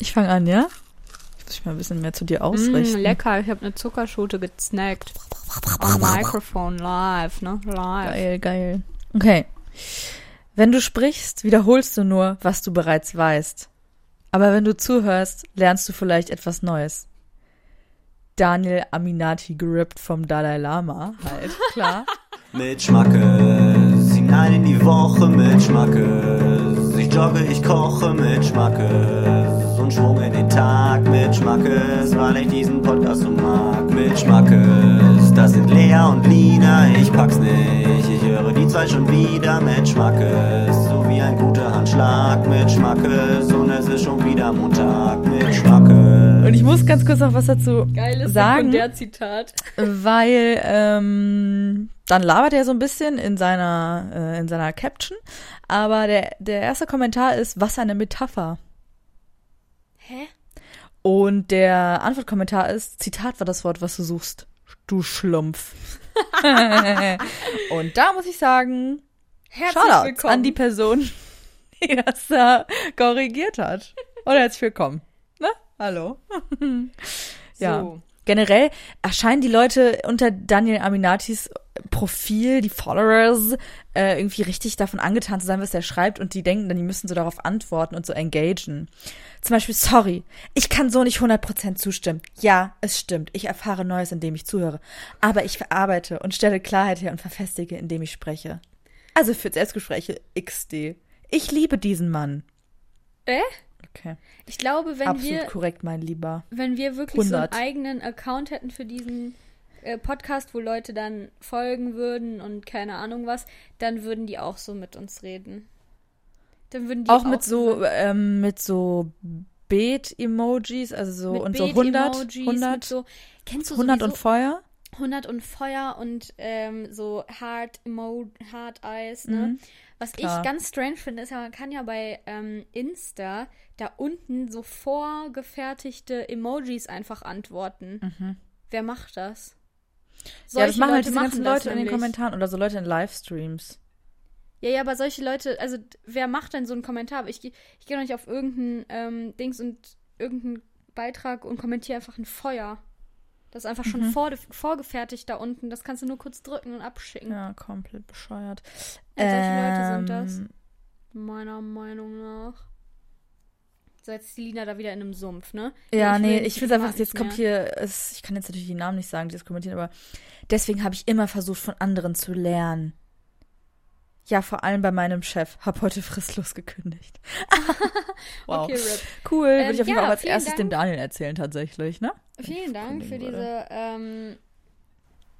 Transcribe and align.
Ich 0.00 0.12
fange 0.14 0.30
an, 0.30 0.46
ja? 0.46 0.66
Ich 1.38 1.44
muss 1.46 1.56
mich 1.56 1.64
mal 1.66 1.72
ein 1.72 1.78
bisschen 1.78 2.00
mehr 2.00 2.12
zu 2.12 2.24
dir 2.24 2.42
ausrichten. 2.42 3.00
Mm, 3.00 3.02
lecker, 3.02 3.40
ich 3.40 3.48
habe 3.48 3.60
eine 3.60 3.74
Zuckerschote 3.74 4.38
gesnackt. 4.38 5.12
On 5.82 6.00
Microphone 6.00 6.78
live, 6.78 7.42
ne? 7.42 7.60
Live. 7.64 8.10
Geil, 8.10 8.38
geil. 8.38 8.82
Okay. 9.14 9.44
Wenn 10.54 10.72
du 10.72 10.80
sprichst, 10.80 11.44
wiederholst 11.44 11.96
du 11.96 12.04
nur, 12.04 12.38
was 12.40 12.62
du 12.62 12.72
bereits 12.72 13.14
weißt. 13.14 13.68
Aber 14.32 14.52
wenn 14.52 14.64
du 14.64 14.76
zuhörst, 14.76 15.44
lernst 15.54 15.88
du 15.88 15.92
vielleicht 15.92 16.30
etwas 16.30 16.62
Neues. 16.62 17.06
Daniel 18.36 18.84
Aminati 18.90 19.54
gerippt 19.54 20.00
vom 20.00 20.26
Dalai 20.26 20.56
Lama, 20.56 21.12
halt, 21.24 21.50
klar. 21.72 22.06
Mit 22.52 22.82
Schmackes, 22.82 24.14
hinein 24.14 24.54
in 24.54 24.64
die 24.64 24.84
Woche 24.84 25.28
mit 25.28 25.62
Schmackes. 25.62 26.96
Ich 26.96 27.12
jogge, 27.12 27.44
ich 27.44 27.62
koche 27.62 28.12
mit 28.12 28.44
Schmackes. 28.44 29.39
Und 29.80 29.92
Schwung 29.92 30.20
in 30.20 30.32
den 30.32 30.48
Tag 30.48 31.02
mit 31.08 31.34
Schmackes, 31.34 32.16
weil 32.16 32.36
ich 32.38 32.48
diesen 32.48 32.82
Podcast 32.82 33.22
so 33.22 33.30
mag. 33.30 33.90
Mit 33.90 34.18
Schmackes, 34.18 35.32
das 35.34 35.52
sind 35.52 35.70
Lea 35.70 35.96
und 36.10 36.26
Lina, 36.26 36.88
ich 37.00 37.12
pack's 37.12 37.38
nicht. 37.38 38.08
Ich 38.08 38.22
höre 38.28 38.52
die 38.52 38.66
zwei 38.68 38.86
schon 38.86 39.08
wieder 39.10 39.60
mit 39.60 39.88
Schmackes. 39.88 40.76
So 40.88 41.04
wie 41.08 41.20
ein 41.20 41.36
guter 41.36 41.74
Handschlag 41.74 42.46
mit 42.48 42.70
Schmackes. 42.70 43.52
Und 43.52 43.70
es 43.70 43.88
ist 43.88 44.04
schon 44.04 44.22
wieder 44.24 44.52
Montag 44.52 45.24
mit 45.26 45.54
Schmackes. 45.54 46.46
Und 46.46 46.54
ich 46.54 46.62
muss 46.62 46.84
ganz 46.84 47.04
kurz 47.06 47.20
noch 47.20 47.32
was 47.32 47.46
dazu 47.46 47.86
Geiles 47.94 48.32
sagen, 48.32 48.72
Sekundärzitat. 48.72 49.54
weil 49.76 50.60
ähm, 50.62 51.88
dann 52.06 52.22
labert 52.22 52.52
er 52.52 52.64
so 52.64 52.70
ein 52.72 52.78
bisschen 52.78 53.18
in 53.18 53.36
seiner 53.36 54.04
äh, 54.14 54.40
in 54.40 54.48
seiner 54.48 54.72
Caption, 54.72 55.16
aber 55.68 56.06
der 56.06 56.32
der 56.38 56.60
erste 56.62 56.86
Kommentar 56.86 57.36
ist 57.36 57.60
was 57.60 57.78
eine 57.78 57.94
Metapher. 57.94 58.58
Hä? 60.10 60.26
Und 61.02 61.52
der 61.52 62.02
Antwortkommentar 62.02 62.68
ist, 62.68 63.00
Zitat 63.00 63.38
war 63.38 63.44
das 63.44 63.62
Wort, 63.62 63.80
was 63.80 63.96
du 63.96 64.02
suchst. 64.02 64.48
Du 64.88 65.02
Schlumpf. 65.04 65.72
Und 67.70 67.96
da 67.96 68.12
muss 68.12 68.26
ich 68.26 68.36
sagen, 68.36 69.02
Herzlich 69.48 69.82
Shoutouts 69.84 70.04
willkommen. 70.06 70.32
an 70.34 70.42
die 70.42 70.50
Person, 70.50 71.10
die 71.82 71.94
das 71.94 72.26
da 72.26 72.66
korrigiert 72.96 73.58
hat. 73.58 73.94
Und 74.24 74.32
herzlich 74.34 74.62
willkommen. 74.62 75.00
Ne? 75.38 75.48
Hallo. 75.78 76.18
ja. 77.58 77.80
So. 77.80 78.02
Generell 78.30 78.70
erscheinen 79.02 79.40
die 79.40 79.48
Leute 79.48 80.02
unter 80.06 80.30
Daniel 80.30 80.82
Aminatis 80.82 81.50
Profil, 81.90 82.60
die 82.60 82.68
Followers, 82.68 83.58
äh, 83.92 84.20
irgendwie 84.20 84.42
richtig 84.42 84.76
davon 84.76 85.00
angetan 85.00 85.40
zu 85.40 85.48
sein, 85.48 85.60
was 85.60 85.74
er 85.74 85.82
schreibt 85.82 86.20
und 86.20 86.32
die 86.34 86.44
denken 86.44 86.68
dann, 86.68 86.76
die 86.76 86.84
müssen 86.84 87.08
so 87.08 87.16
darauf 87.16 87.44
antworten 87.44 87.96
und 87.96 88.06
so 88.06 88.12
engagen. 88.12 88.88
Zum 89.40 89.56
Beispiel, 89.56 89.74
sorry, 89.74 90.22
ich 90.54 90.68
kann 90.68 90.90
so 90.90 91.02
nicht 91.02 91.18
100% 91.18 91.74
zustimmen. 91.74 92.22
Ja, 92.38 92.76
es 92.80 93.00
stimmt, 93.00 93.30
ich 93.32 93.46
erfahre 93.46 93.84
Neues, 93.84 94.12
indem 94.12 94.36
ich 94.36 94.46
zuhöre. 94.46 94.78
Aber 95.20 95.44
ich 95.44 95.58
verarbeite 95.58 96.20
und 96.20 96.32
stelle 96.32 96.60
Klarheit 96.60 97.02
her 97.02 97.10
und 97.10 97.20
verfestige, 97.20 97.78
indem 97.78 98.02
ich 98.02 98.12
spreche. 98.12 98.60
Also 99.12 99.34
für 99.34 99.52
Selbstgespräche 99.52 100.20
XD. 100.40 100.94
Ich 101.30 101.50
liebe 101.50 101.78
diesen 101.78 102.10
Mann. 102.10 102.44
Äh? 103.26 103.40
Okay. 103.94 104.16
Ich 104.46 104.58
glaube, 104.58 104.98
wenn 104.98 105.08
Absolut 105.08 105.30
wir, 105.30 105.44
korrekt, 105.46 105.82
mein 105.82 106.00
Lieber. 106.00 106.44
wenn 106.50 106.76
wir 106.76 106.96
wirklich 106.96 107.28
so 107.28 107.34
100. 107.34 107.52
einen 107.52 107.62
eigenen 107.62 108.02
Account 108.02 108.50
hätten 108.50 108.70
für 108.70 108.84
diesen 108.84 109.34
äh, 109.82 109.98
Podcast, 109.98 110.54
wo 110.54 110.60
Leute 110.60 110.92
dann 110.92 111.28
folgen 111.40 111.94
würden 111.94 112.40
und 112.40 112.66
keine 112.66 112.94
Ahnung 112.94 113.26
was, 113.26 113.46
dann 113.78 114.04
würden 114.04 114.26
die 114.26 114.38
auch 114.38 114.58
so 114.58 114.74
mit 114.74 114.96
uns 114.96 115.22
reden. 115.22 115.68
Dann 116.70 116.86
würden 116.88 117.04
die 117.04 117.10
Auch 117.10 117.24
mit 117.24 117.42
so, 117.42 117.82
ähm, 117.84 118.40
mit 118.40 118.60
so 118.60 119.10
Beet-Emojis, 119.68 120.92
also 120.92 121.12
so 121.12 121.32
mit 121.32 121.42
und 121.42 121.56
so 121.56 121.64
100, 121.64 122.12
Beet-Emojis, 122.12 122.48
100, 122.48 122.72
mit 122.72 122.84
so, 122.84 123.04
kennst 123.44 123.70
du 123.70 123.74
100 123.74 124.02
und 124.02 124.16
Feuer. 124.16 124.62
100 124.92 125.26
und 125.26 125.42
Feuer 125.42 125.96
und 125.98 126.34
ähm, 126.38 126.92
so 126.92 127.24
Heart 127.40 127.80
Emo 127.84 128.30
Heart 128.52 128.80
Eyes, 128.84 129.26
ne? 129.26 129.36
Mhm. 129.36 129.58
Was 130.00 130.12
Klar. 130.12 130.38
ich 130.38 130.44
ganz 130.44 130.68
strange 130.68 130.96
finde, 130.96 131.22
ist 131.22 131.30
ja, 131.30 131.42
man 131.42 131.52
kann 131.52 131.70
ja 131.70 131.82
bei 131.82 132.20
ähm, 132.24 132.64
Insta 132.72 133.46
da 133.76 133.92
unten 133.98 134.50
so 134.50 134.62
vorgefertigte 134.62 136.26
Emojis 136.28 136.86
einfach 136.86 137.20
antworten. 137.20 138.00
Wer 138.70 138.82
macht 138.82 139.18
das? 139.18 139.54
Mhm. 140.54 140.58
ja, 140.58 140.66
das 140.66 140.76
machen 140.76 140.92
halt 140.94 141.04
diese 141.04 141.14
machen 141.14 141.24
ganzen 141.24 141.44
Leute 141.44 141.70
in 141.70 141.76
den. 141.76 141.88
Kommentaren 141.88 142.34
oder 142.34 142.48
so 142.48 142.56
Leute 142.56 142.78
in 142.78 142.86
Livestreams. 142.86 143.78
Ja, 144.62 144.70
ja, 144.70 144.80
aber 144.80 144.96
solche 144.96 145.22
Leute, 145.22 145.60
also 145.60 145.76
wer 146.04 146.28
macht 146.28 146.54
denn 146.54 146.64
so 146.64 146.72
einen 146.72 146.82
Kommentar? 146.82 147.28
Ich, 147.28 147.44
ich 147.44 147.86
gehe 147.86 147.96
doch 147.96 148.02
nicht 148.02 148.14
auf 148.14 148.26
irgendeinen 148.26 148.86
ähm, 148.88 149.36
Dings 149.36 149.60
und 149.60 149.78
irgendeinen 150.18 150.62
Beitrag 150.94 151.44
und 151.44 151.58
kommentiere 151.58 151.96
einfach 151.96 152.16
ein 152.16 152.24
Feuer. 152.26 152.78
Das 153.50 153.64
ist 153.64 153.70
einfach 153.70 153.84
schon 153.84 154.00
Mhm. 154.08 154.10
vor, 154.12 154.30
vorgefertigt 154.50 155.28
da 155.28 155.34
unten. 155.36 155.70
Das 155.70 155.82
kannst 155.82 156.02
du 156.02 156.06
nur 156.06 156.18
kurz 156.18 156.42
drücken 156.42 156.74
und 156.74 156.82
abschicken. 156.82 157.30
Ja, 157.32 157.52
komplett 157.54 158.06
bescheuert. 158.06 158.62
Ja, 159.18 159.30
solche 159.30 159.56
Leute 159.56 159.96
sind 159.96 160.08
das. 160.08 160.38
Ähm, 160.38 160.48
Meiner 161.12 161.60
Meinung 161.60 162.16
nach. 162.22 162.54
So, 164.02 164.12
jetzt 164.12 164.28
ist 164.28 164.36
die 164.38 164.42
Lina 164.44 164.64
da 164.64 164.78
wieder 164.78 164.92
in 164.92 165.00
einem 165.00 165.12
Sumpf, 165.12 165.52
ne? 165.52 165.72
Ja, 165.92 166.14
will 166.14 166.20
nee, 166.20 166.34
nicht- 166.40 166.46
ich 166.46 166.58
finde 166.60 166.76
einfach, 166.76 166.96
jetzt 166.96 167.14
kommt 167.14 167.32
hier, 167.34 167.76
es, 167.76 168.12
ich 168.12 168.22
kann 168.22 168.34
jetzt 168.36 168.48
natürlich 168.48 168.66
die 168.68 168.74
Namen 168.74 168.96
nicht 168.96 169.08
sagen, 169.08 169.28
die 169.28 169.34
das 169.34 169.44
kommentieren, 169.44 169.78
aber 169.78 169.90
deswegen 170.50 170.82
habe 170.84 170.94
ich 170.94 171.06
immer 171.06 171.28
versucht, 171.28 171.60
von 171.60 171.74
anderen 171.80 172.14
zu 172.14 172.32
lernen. 172.32 172.94
Ja, 174.30 174.42
vor 174.42 174.62
allem 174.62 174.80
bei 174.80 174.92
meinem 174.92 175.22
Chef. 175.22 175.58
Hab 175.60 175.82
heute 175.82 176.02
fristlos 176.02 176.54
gekündigt. 176.54 177.20
wow. 178.46 178.64
Okay, 178.64 178.74
Rip. 178.74 179.00
Cool, 179.28 179.48
Ähm, 179.48 179.58
würde 179.58 179.72
ich 179.72 179.80
auf 179.80 179.86
jeden 179.88 179.88
ja, 179.88 179.94
Fall 179.96 180.04
auch 180.06 180.10
als 180.10 180.24
erstes 180.24 180.54
dem 180.54 180.70
Dank. 180.70 180.82
Daniel 180.82 180.98
erzählen, 181.00 181.34
tatsächlich, 181.34 182.00
ne? 182.00 182.12
Vielen 182.40 182.72
Dank 182.72 183.02
für 183.02 183.10
kündigen 183.10 183.32
diese, 183.32 183.66
ähm, 183.70 184.36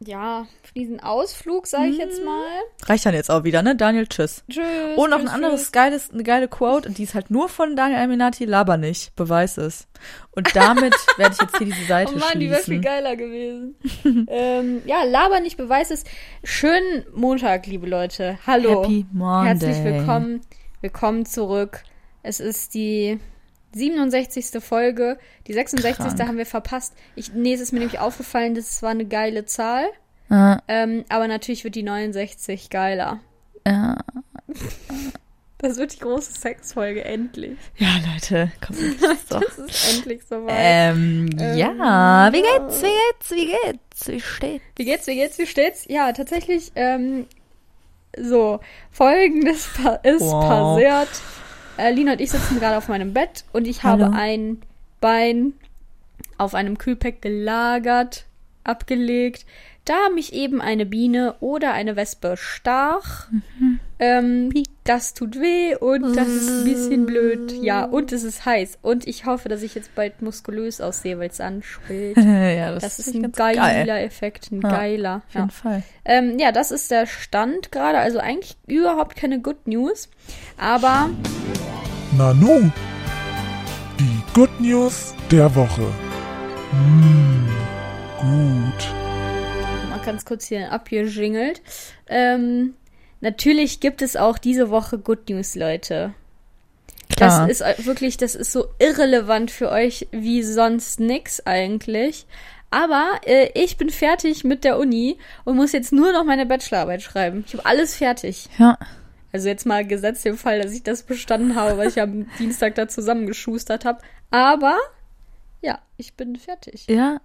ja, 0.07 0.47
für 0.63 0.73
diesen 0.75 1.01
Ausflug, 1.01 1.67
sage 1.67 1.89
ich 1.89 1.99
jetzt 1.99 2.25
mal. 2.25 2.47
Reicht 2.85 3.05
dann 3.05 3.15
jetzt 3.15 3.31
auch 3.31 3.45
wieder, 3.45 3.63
ne? 3.63 3.77
Daniel, 3.77 4.07
tschüss. 4.07 4.45
Tschüss. 4.49 4.65
Und 4.97 5.11
noch 5.11 5.19
ein 5.19 5.25
tschüss, 5.25 5.35
anderes 5.35 5.61
tschüss. 5.61 5.73
geiles, 5.73 6.11
eine 6.11 6.23
geile 6.23 6.49
Quote, 6.49 6.89
und 6.89 6.97
die 6.99 7.03
ist 7.03 7.15
halt 7.15 7.31
nur 7.31 7.49
von 7.49 7.77
Daniel 7.77 8.01
Aminati, 8.01 8.47
laber 8.47 8.77
nicht, 8.79 9.15
beweis 9.15 9.59
es. 9.59 9.89
Und 10.31 10.55
damit 10.57 10.95
werde 11.19 11.35
ich 11.35 11.43
jetzt 11.43 11.59
hier 11.59 11.67
diese 11.67 11.85
Seite 11.87 12.13
Oh 12.15 12.19
Mann, 12.19 12.41
die 12.41 12.49
wäre 12.49 12.63
viel 12.63 12.81
schließen. 12.81 12.83
geiler 12.83 13.17
gewesen. 13.17 13.77
ähm, 14.29 14.83
ja, 14.87 15.05
Laber 15.05 15.41
nicht, 15.41 15.57
Beweis 15.57 15.91
es. 15.91 16.05
Schönen 16.45 17.05
Montag, 17.15 17.67
liebe 17.67 17.87
Leute. 17.87 18.39
Hallo. 18.47 18.83
Happy 18.83 19.05
Monday. 19.13 19.49
Herzlich 19.49 19.85
willkommen. 19.85 20.41
Willkommen 20.81 21.27
zurück. 21.27 21.83
Es 22.23 22.41
ist 22.41 22.75
die 22.75 23.19
67. 23.73 24.63
Folge. 24.63 25.19
Die 25.47 25.53
66. 25.53 25.97
Krank. 26.17 26.21
haben 26.29 26.39
wir 26.39 26.47
verpasst. 26.47 26.95
Ich, 27.17 27.33
nee, 27.33 27.55
es 27.55 27.61
ist 27.61 27.73
mir 27.73 27.79
nämlich 27.81 27.99
aufgefallen, 28.01 28.55
das 28.55 28.83
war 28.83 28.91
eine 28.91 29.05
geile 29.07 29.45
Zahl. 29.47 29.87
Ja, 30.29 30.61
Ähm, 30.69 31.05
aber 31.09 31.27
natürlich 31.29 31.65
wird 31.65 31.75
die 31.75 31.83
69 31.83 32.71
geiler. 32.71 33.21
ja. 33.67 33.97
Das 35.63 35.77
wird 35.77 35.93
die 35.93 35.99
große 35.99 36.33
Sexfolge, 36.33 37.05
endlich. 37.05 37.59
ja, 37.77 37.89
Leute, 38.11 38.51
komm, 38.67 38.77
das 39.01 39.13
ist 39.13 39.31
doch. 39.31 39.41
Das 39.41 39.59
ist 39.59 39.95
endlich 39.95 40.23
soweit. 40.27 40.55
Ähm, 40.57 41.29
Ähm, 41.39 41.59
ja, 41.59 42.31
wie 42.33 42.41
geht's, 42.41 42.83
wie 42.83 42.87
geht's, 42.87 43.31
wie 43.31 43.47
geht's, 43.47 44.09
wie 44.09 44.21
steht's? 44.21 44.65
Wie 44.77 44.85
geht's, 44.87 45.07
wie 45.07 45.15
geht's, 45.17 45.39
wie 45.39 45.47
steht's? 45.47 45.85
Ja, 45.87 46.13
tatsächlich, 46.13 46.73
ähm, 46.77 47.27
so, 48.19 48.61
folgendes 48.91 49.67
ist 50.03 50.21
Wow. 50.23 50.45
passiert. 50.49 51.09
Äh, 51.81 51.93
Lina 51.93 52.13
und 52.13 52.21
ich 52.21 52.31
sitzen 52.31 52.61
gerade 52.61 52.77
auf 52.77 52.89
meinem 52.89 53.15
Bett 53.15 53.45
und 53.53 53.67
ich 53.67 53.83
Hallo. 53.83 54.05
habe 54.05 54.17
ein 54.17 54.61
Bein 55.01 55.55
auf 56.37 56.55
einem 56.55 56.77
Kühlpack 56.77 57.23
gelagert, 57.23 58.27
abgelegt, 58.65 59.47
da 59.87 60.11
mich 60.15 60.35
eben 60.35 60.61
eine 60.61 60.85
Biene 60.85 61.37
oder 61.41 61.73
eine 61.73 61.97
Wespe 61.97 62.37
stach. 62.37 63.29
Ähm, 64.03 64.51
das 64.85 65.13
tut 65.13 65.37
weh 65.39 65.77
und 65.77 66.17
das 66.17 66.27
ist 66.27 66.49
ein 66.49 66.65
bisschen 66.65 67.05
blöd. 67.07 67.53
Ja, 67.63 67.85
und 67.85 68.13
es 68.13 68.25
ist 68.25 68.47
heiß. 68.47 68.79
Und 68.81 69.07
ich 69.07 69.27
hoffe, 69.27 69.51
dass 69.51 69.63
ich 69.63 69.75
jetzt 69.75 69.95
bald 69.95 70.23
muskulös 70.23 70.81
aussehe, 70.81 71.19
weil 71.19 71.29
es 71.29 71.39
anschwillt. 71.41 72.17
ja, 72.17 72.73
Das 72.75 72.99
ist 72.99 73.09
echt 73.09 73.17
ein 73.23 73.31
geiler 73.31 73.85
geil. 73.85 73.89
Effekt, 74.05 74.51
ein 74.51 74.63
Ja, 74.63 74.71
geiler. 74.71 75.17
Auf 75.29 75.35
Ja. 75.35 75.41
jeden 75.41 75.51
Fall. 75.51 75.83
Ähm, 76.07 76.39
ja, 76.39 76.51
das 76.51 76.71
ist 76.71 76.91
der 76.91 77.07
Stand 77.07 77.71
gerade. 77.71 77.99
Also 77.99 78.19
eigentlich 78.21 78.57
überhaupt 78.67 79.17
keine 79.17 79.41
Good 79.41 79.67
News. 79.69 80.09
Aber 80.57 81.11
Nanu. 82.17 82.71
Die 83.99 84.23
Good 84.35 84.61
News 84.61 85.15
der 85.31 85.55
Woche. 85.55 85.83
Mmh, 86.73 87.51
gut. 88.21 88.89
mal 89.91 90.01
ganz 90.05 90.25
kurz 90.25 90.47
hier 90.47 90.73
abgejingelt. 90.73 91.61
Ähm, 92.09 92.75
natürlich 93.21 93.81
gibt 93.81 94.03
es 94.03 94.17
auch 94.17 94.39
diese 94.39 94.71
Woche 94.71 94.99
Good 94.99 95.29
News, 95.29 95.55
Leute. 95.55 96.15
Klar. 97.17 97.47
Das 97.49 97.61
ist 97.61 97.87
wirklich, 97.87 98.17
das 98.17 98.35
ist 98.35 98.53
so 98.53 98.67
irrelevant 98.79 99.51
für 99.51 99.71
euch 99.71 100.09
wie 100.11 100.43
sonst 100.43 101.01
nix 101.01 101.41
eigentlich. 101.45 102.27
Aber 102.71 103.21
äh, 103.27 103.51
ich 103.55 103.77
bin 103.77 103.91
fertig 103.91 104.45
mit 104.45 104.65
der 104.65 104.79
Uni 104.79 105.19
und 105.45 105.57
muss 105.57 105.73
jetzt 105.73 105.93
nur 105.93 106.13
noch 106.13 106.25
meine 106.25 106.47
Bachelorarbeit 106.47 107.03
schreiben. 107.03 107.45
Ich 107.47 107.55
habe 107.55 107.67
alles 107.67 107.97
fertig. 107.97 108.49
Ja. 108.59 108.79
Also 109.33 109.49
jetzt 109.49 109.67
mal 109.67 109.85
gesetzt 109.87 110.25
im 110.27 110.37
Fall, 110.37 110.61
dass 110.61 110.73
ich 110.73 110.83
das 110.83 111.03
bestanden 111.03 111.57
habe, 111.57 111.77
weil 111.79 111.89
ich 111.89 112.01
am 112.01 112.31
Dienstag 112.39 112.77
da 112.77 112.89
zusammengeschustert 112.89 113.85
habe. 113.85 114.01
Aber 114.31 114.79
ja, 115.63 115.81
ich 115.97 116.15
bin 116.15 116.37
fertig. 116.37 116.87
Ja, 116.89 117.21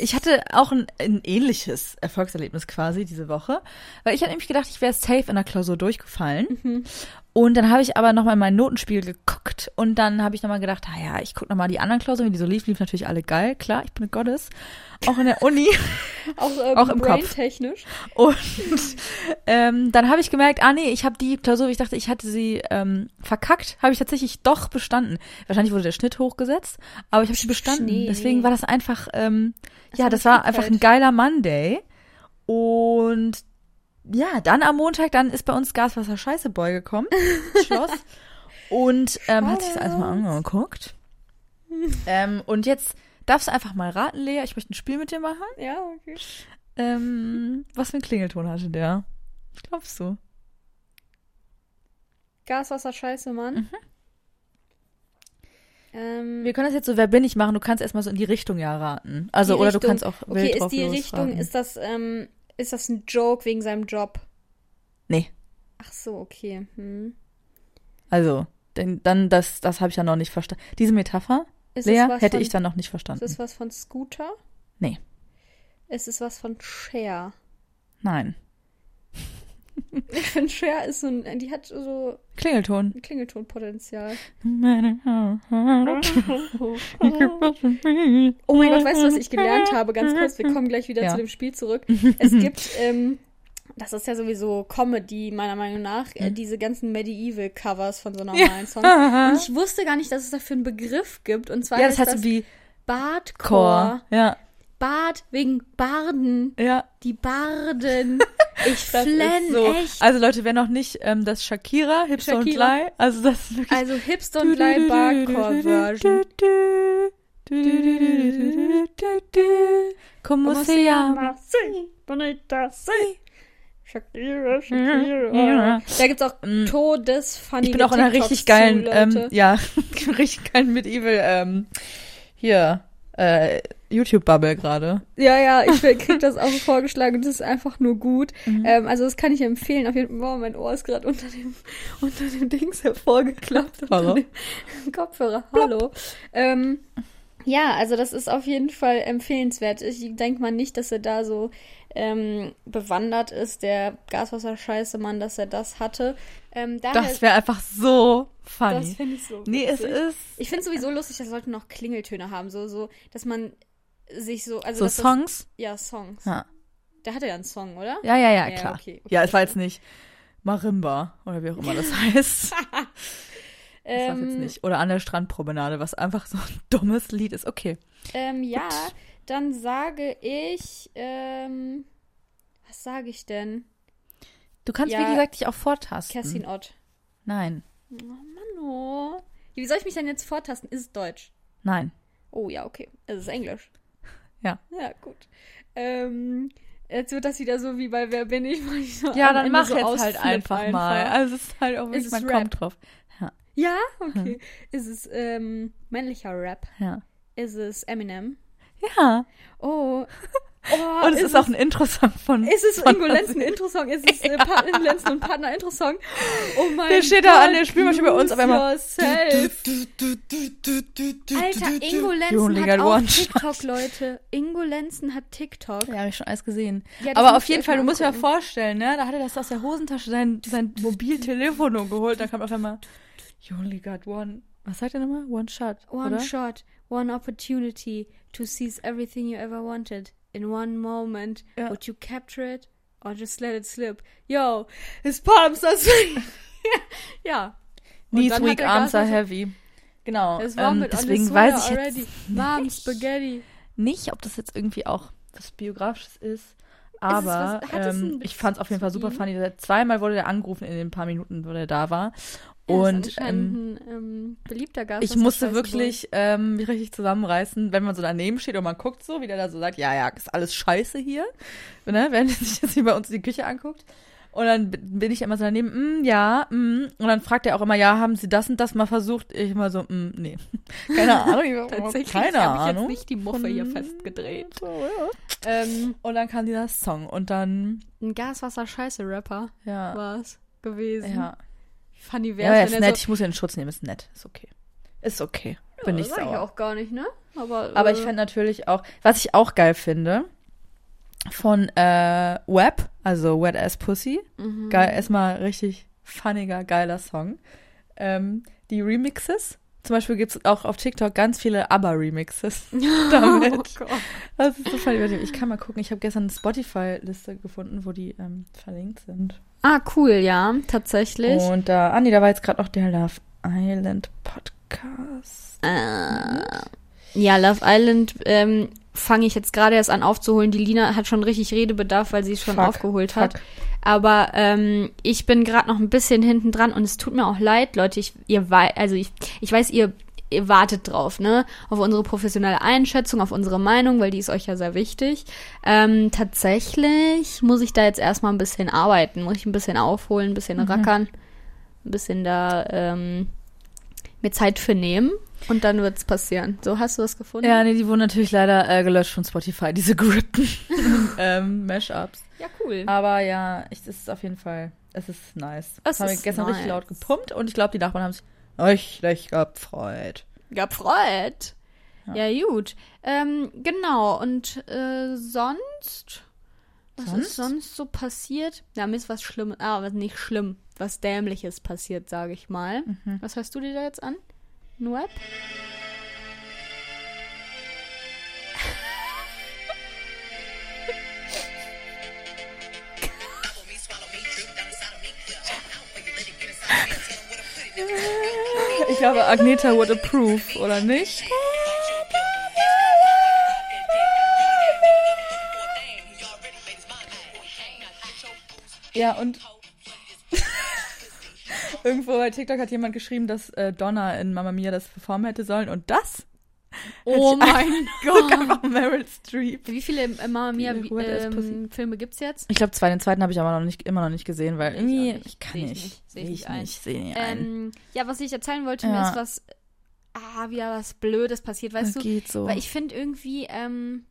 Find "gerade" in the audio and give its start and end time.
134.56-135.02, 140.84-141.08, 322.42-322.60, 329.52-329.76, 335.44-335.68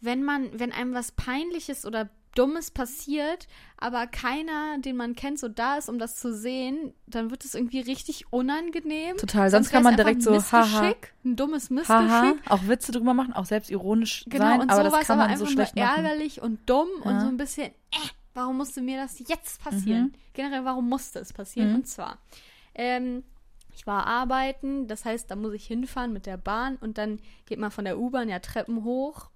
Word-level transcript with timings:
wenn 0.00 0.22
man, 0.22 0.48
wenn 0.58 0.72
einem 0.72 0.94
was 0.94 1.12
Peinliches 1.12 1.84
oder 1.84 2.08
Dummes 2.34 2.70
passiert, 2.70 3.48
aber 3.76 4.06
keiner, 4.06 4.78
den 4.78 4.96
man 4.96 5.14
kennt, 5.16 5.38
so 5.40 5.48
da 5.48 5.76
ist, 5.78 5.88
um 5.88 5.98
das 5.98 6.16
zu 6.16 6.32
sehen, 6.32 6.94
dann 7.06 7.30
wird 7.30 7.44
es 7.44 7.54
irgendwie 7.56 7.80
richtig 7.80 8.32
unangenehm. 8.32 9.16
Total, 9.16 9.50
sonst 9.50 9.70
kann 9.70 9.82
wär's 9.84 9.90
man 9.92 9.96
direkt 9.96 10.22
so, 10.22 10.32
haha, 10.52 10.94
ein 11.24 11.36
dummes 11.36 11.70
haha, 11.70 12.22
Missgeschick. 12.22 12.50
auch 12.50 12.68
Witze 12.68 12.92
drüber 12.92 13.14
machen, 13.14 13.32
auch 13.32 13.46
selbst 13.46 13.70
ironisch 13.70 14.24
Genau, 14.28 14.44
sein, 14.44 14.60
und 14.60 14.70
aber 14.70 14.84
sowas 14.84 14.98
das 15.00 15.06
kann 15.08 15.18
aber 15.18 15.24
man 15.24 15.32
einfach 15.32 15.46
so 15.46 15.52
schlecht 15.52 15.74
nur 15.76 15.84
machen. 15.84 16.04
ärgerlich 16.04 16.40
und 16.40 16.60
dumm 16.70 16.88
und 17.02 17.14
Ja. 17.14 17.20
so 17.20 17.26
ein 17.26 17.36
bisschen, 17.36 17.66
äh, 17.68 18.08
warum 18.34 18.56
musste 18.58 18.80
mir 18.80 18.96
das 18.96 19.18
jetzt 19.18 19.62
passieren? 19.62 20.02
Mhm. 20.04 20.12
Generell, 20.34 20.64
warum 20.64 20.88
musste 20.88 21.18
es 21.18 21.32
passieren? 21.32 21.70
Mhm. 21.70 21.74
Und 21.76 21.88
zwar, 21.88 22.18
ähm, 22.76 23.24
ich 23.74 23.86
war 23.88 24.06
arbeiten, 24.06 24.86
das 24.86 25.04
heißt, 25.04 25.30
da 25.30 25.36
muss 25.36 25.52
ich 25.54 25.66
hinfahren 25.66 26.12
mit 26.12 26.26
der 26.26 26.36
Bahn 26.36 26.76
und 26.76 26.96
dann 26.98 27.18
geht 27.46 27.58
man 27.58 27.70
von 27.72 27.84
der 27.84 27.98
U-Bahn 27.98 28.28
ja 28.28 28.38
Treppen 28.38 28.84
hoch, 28.84 29.30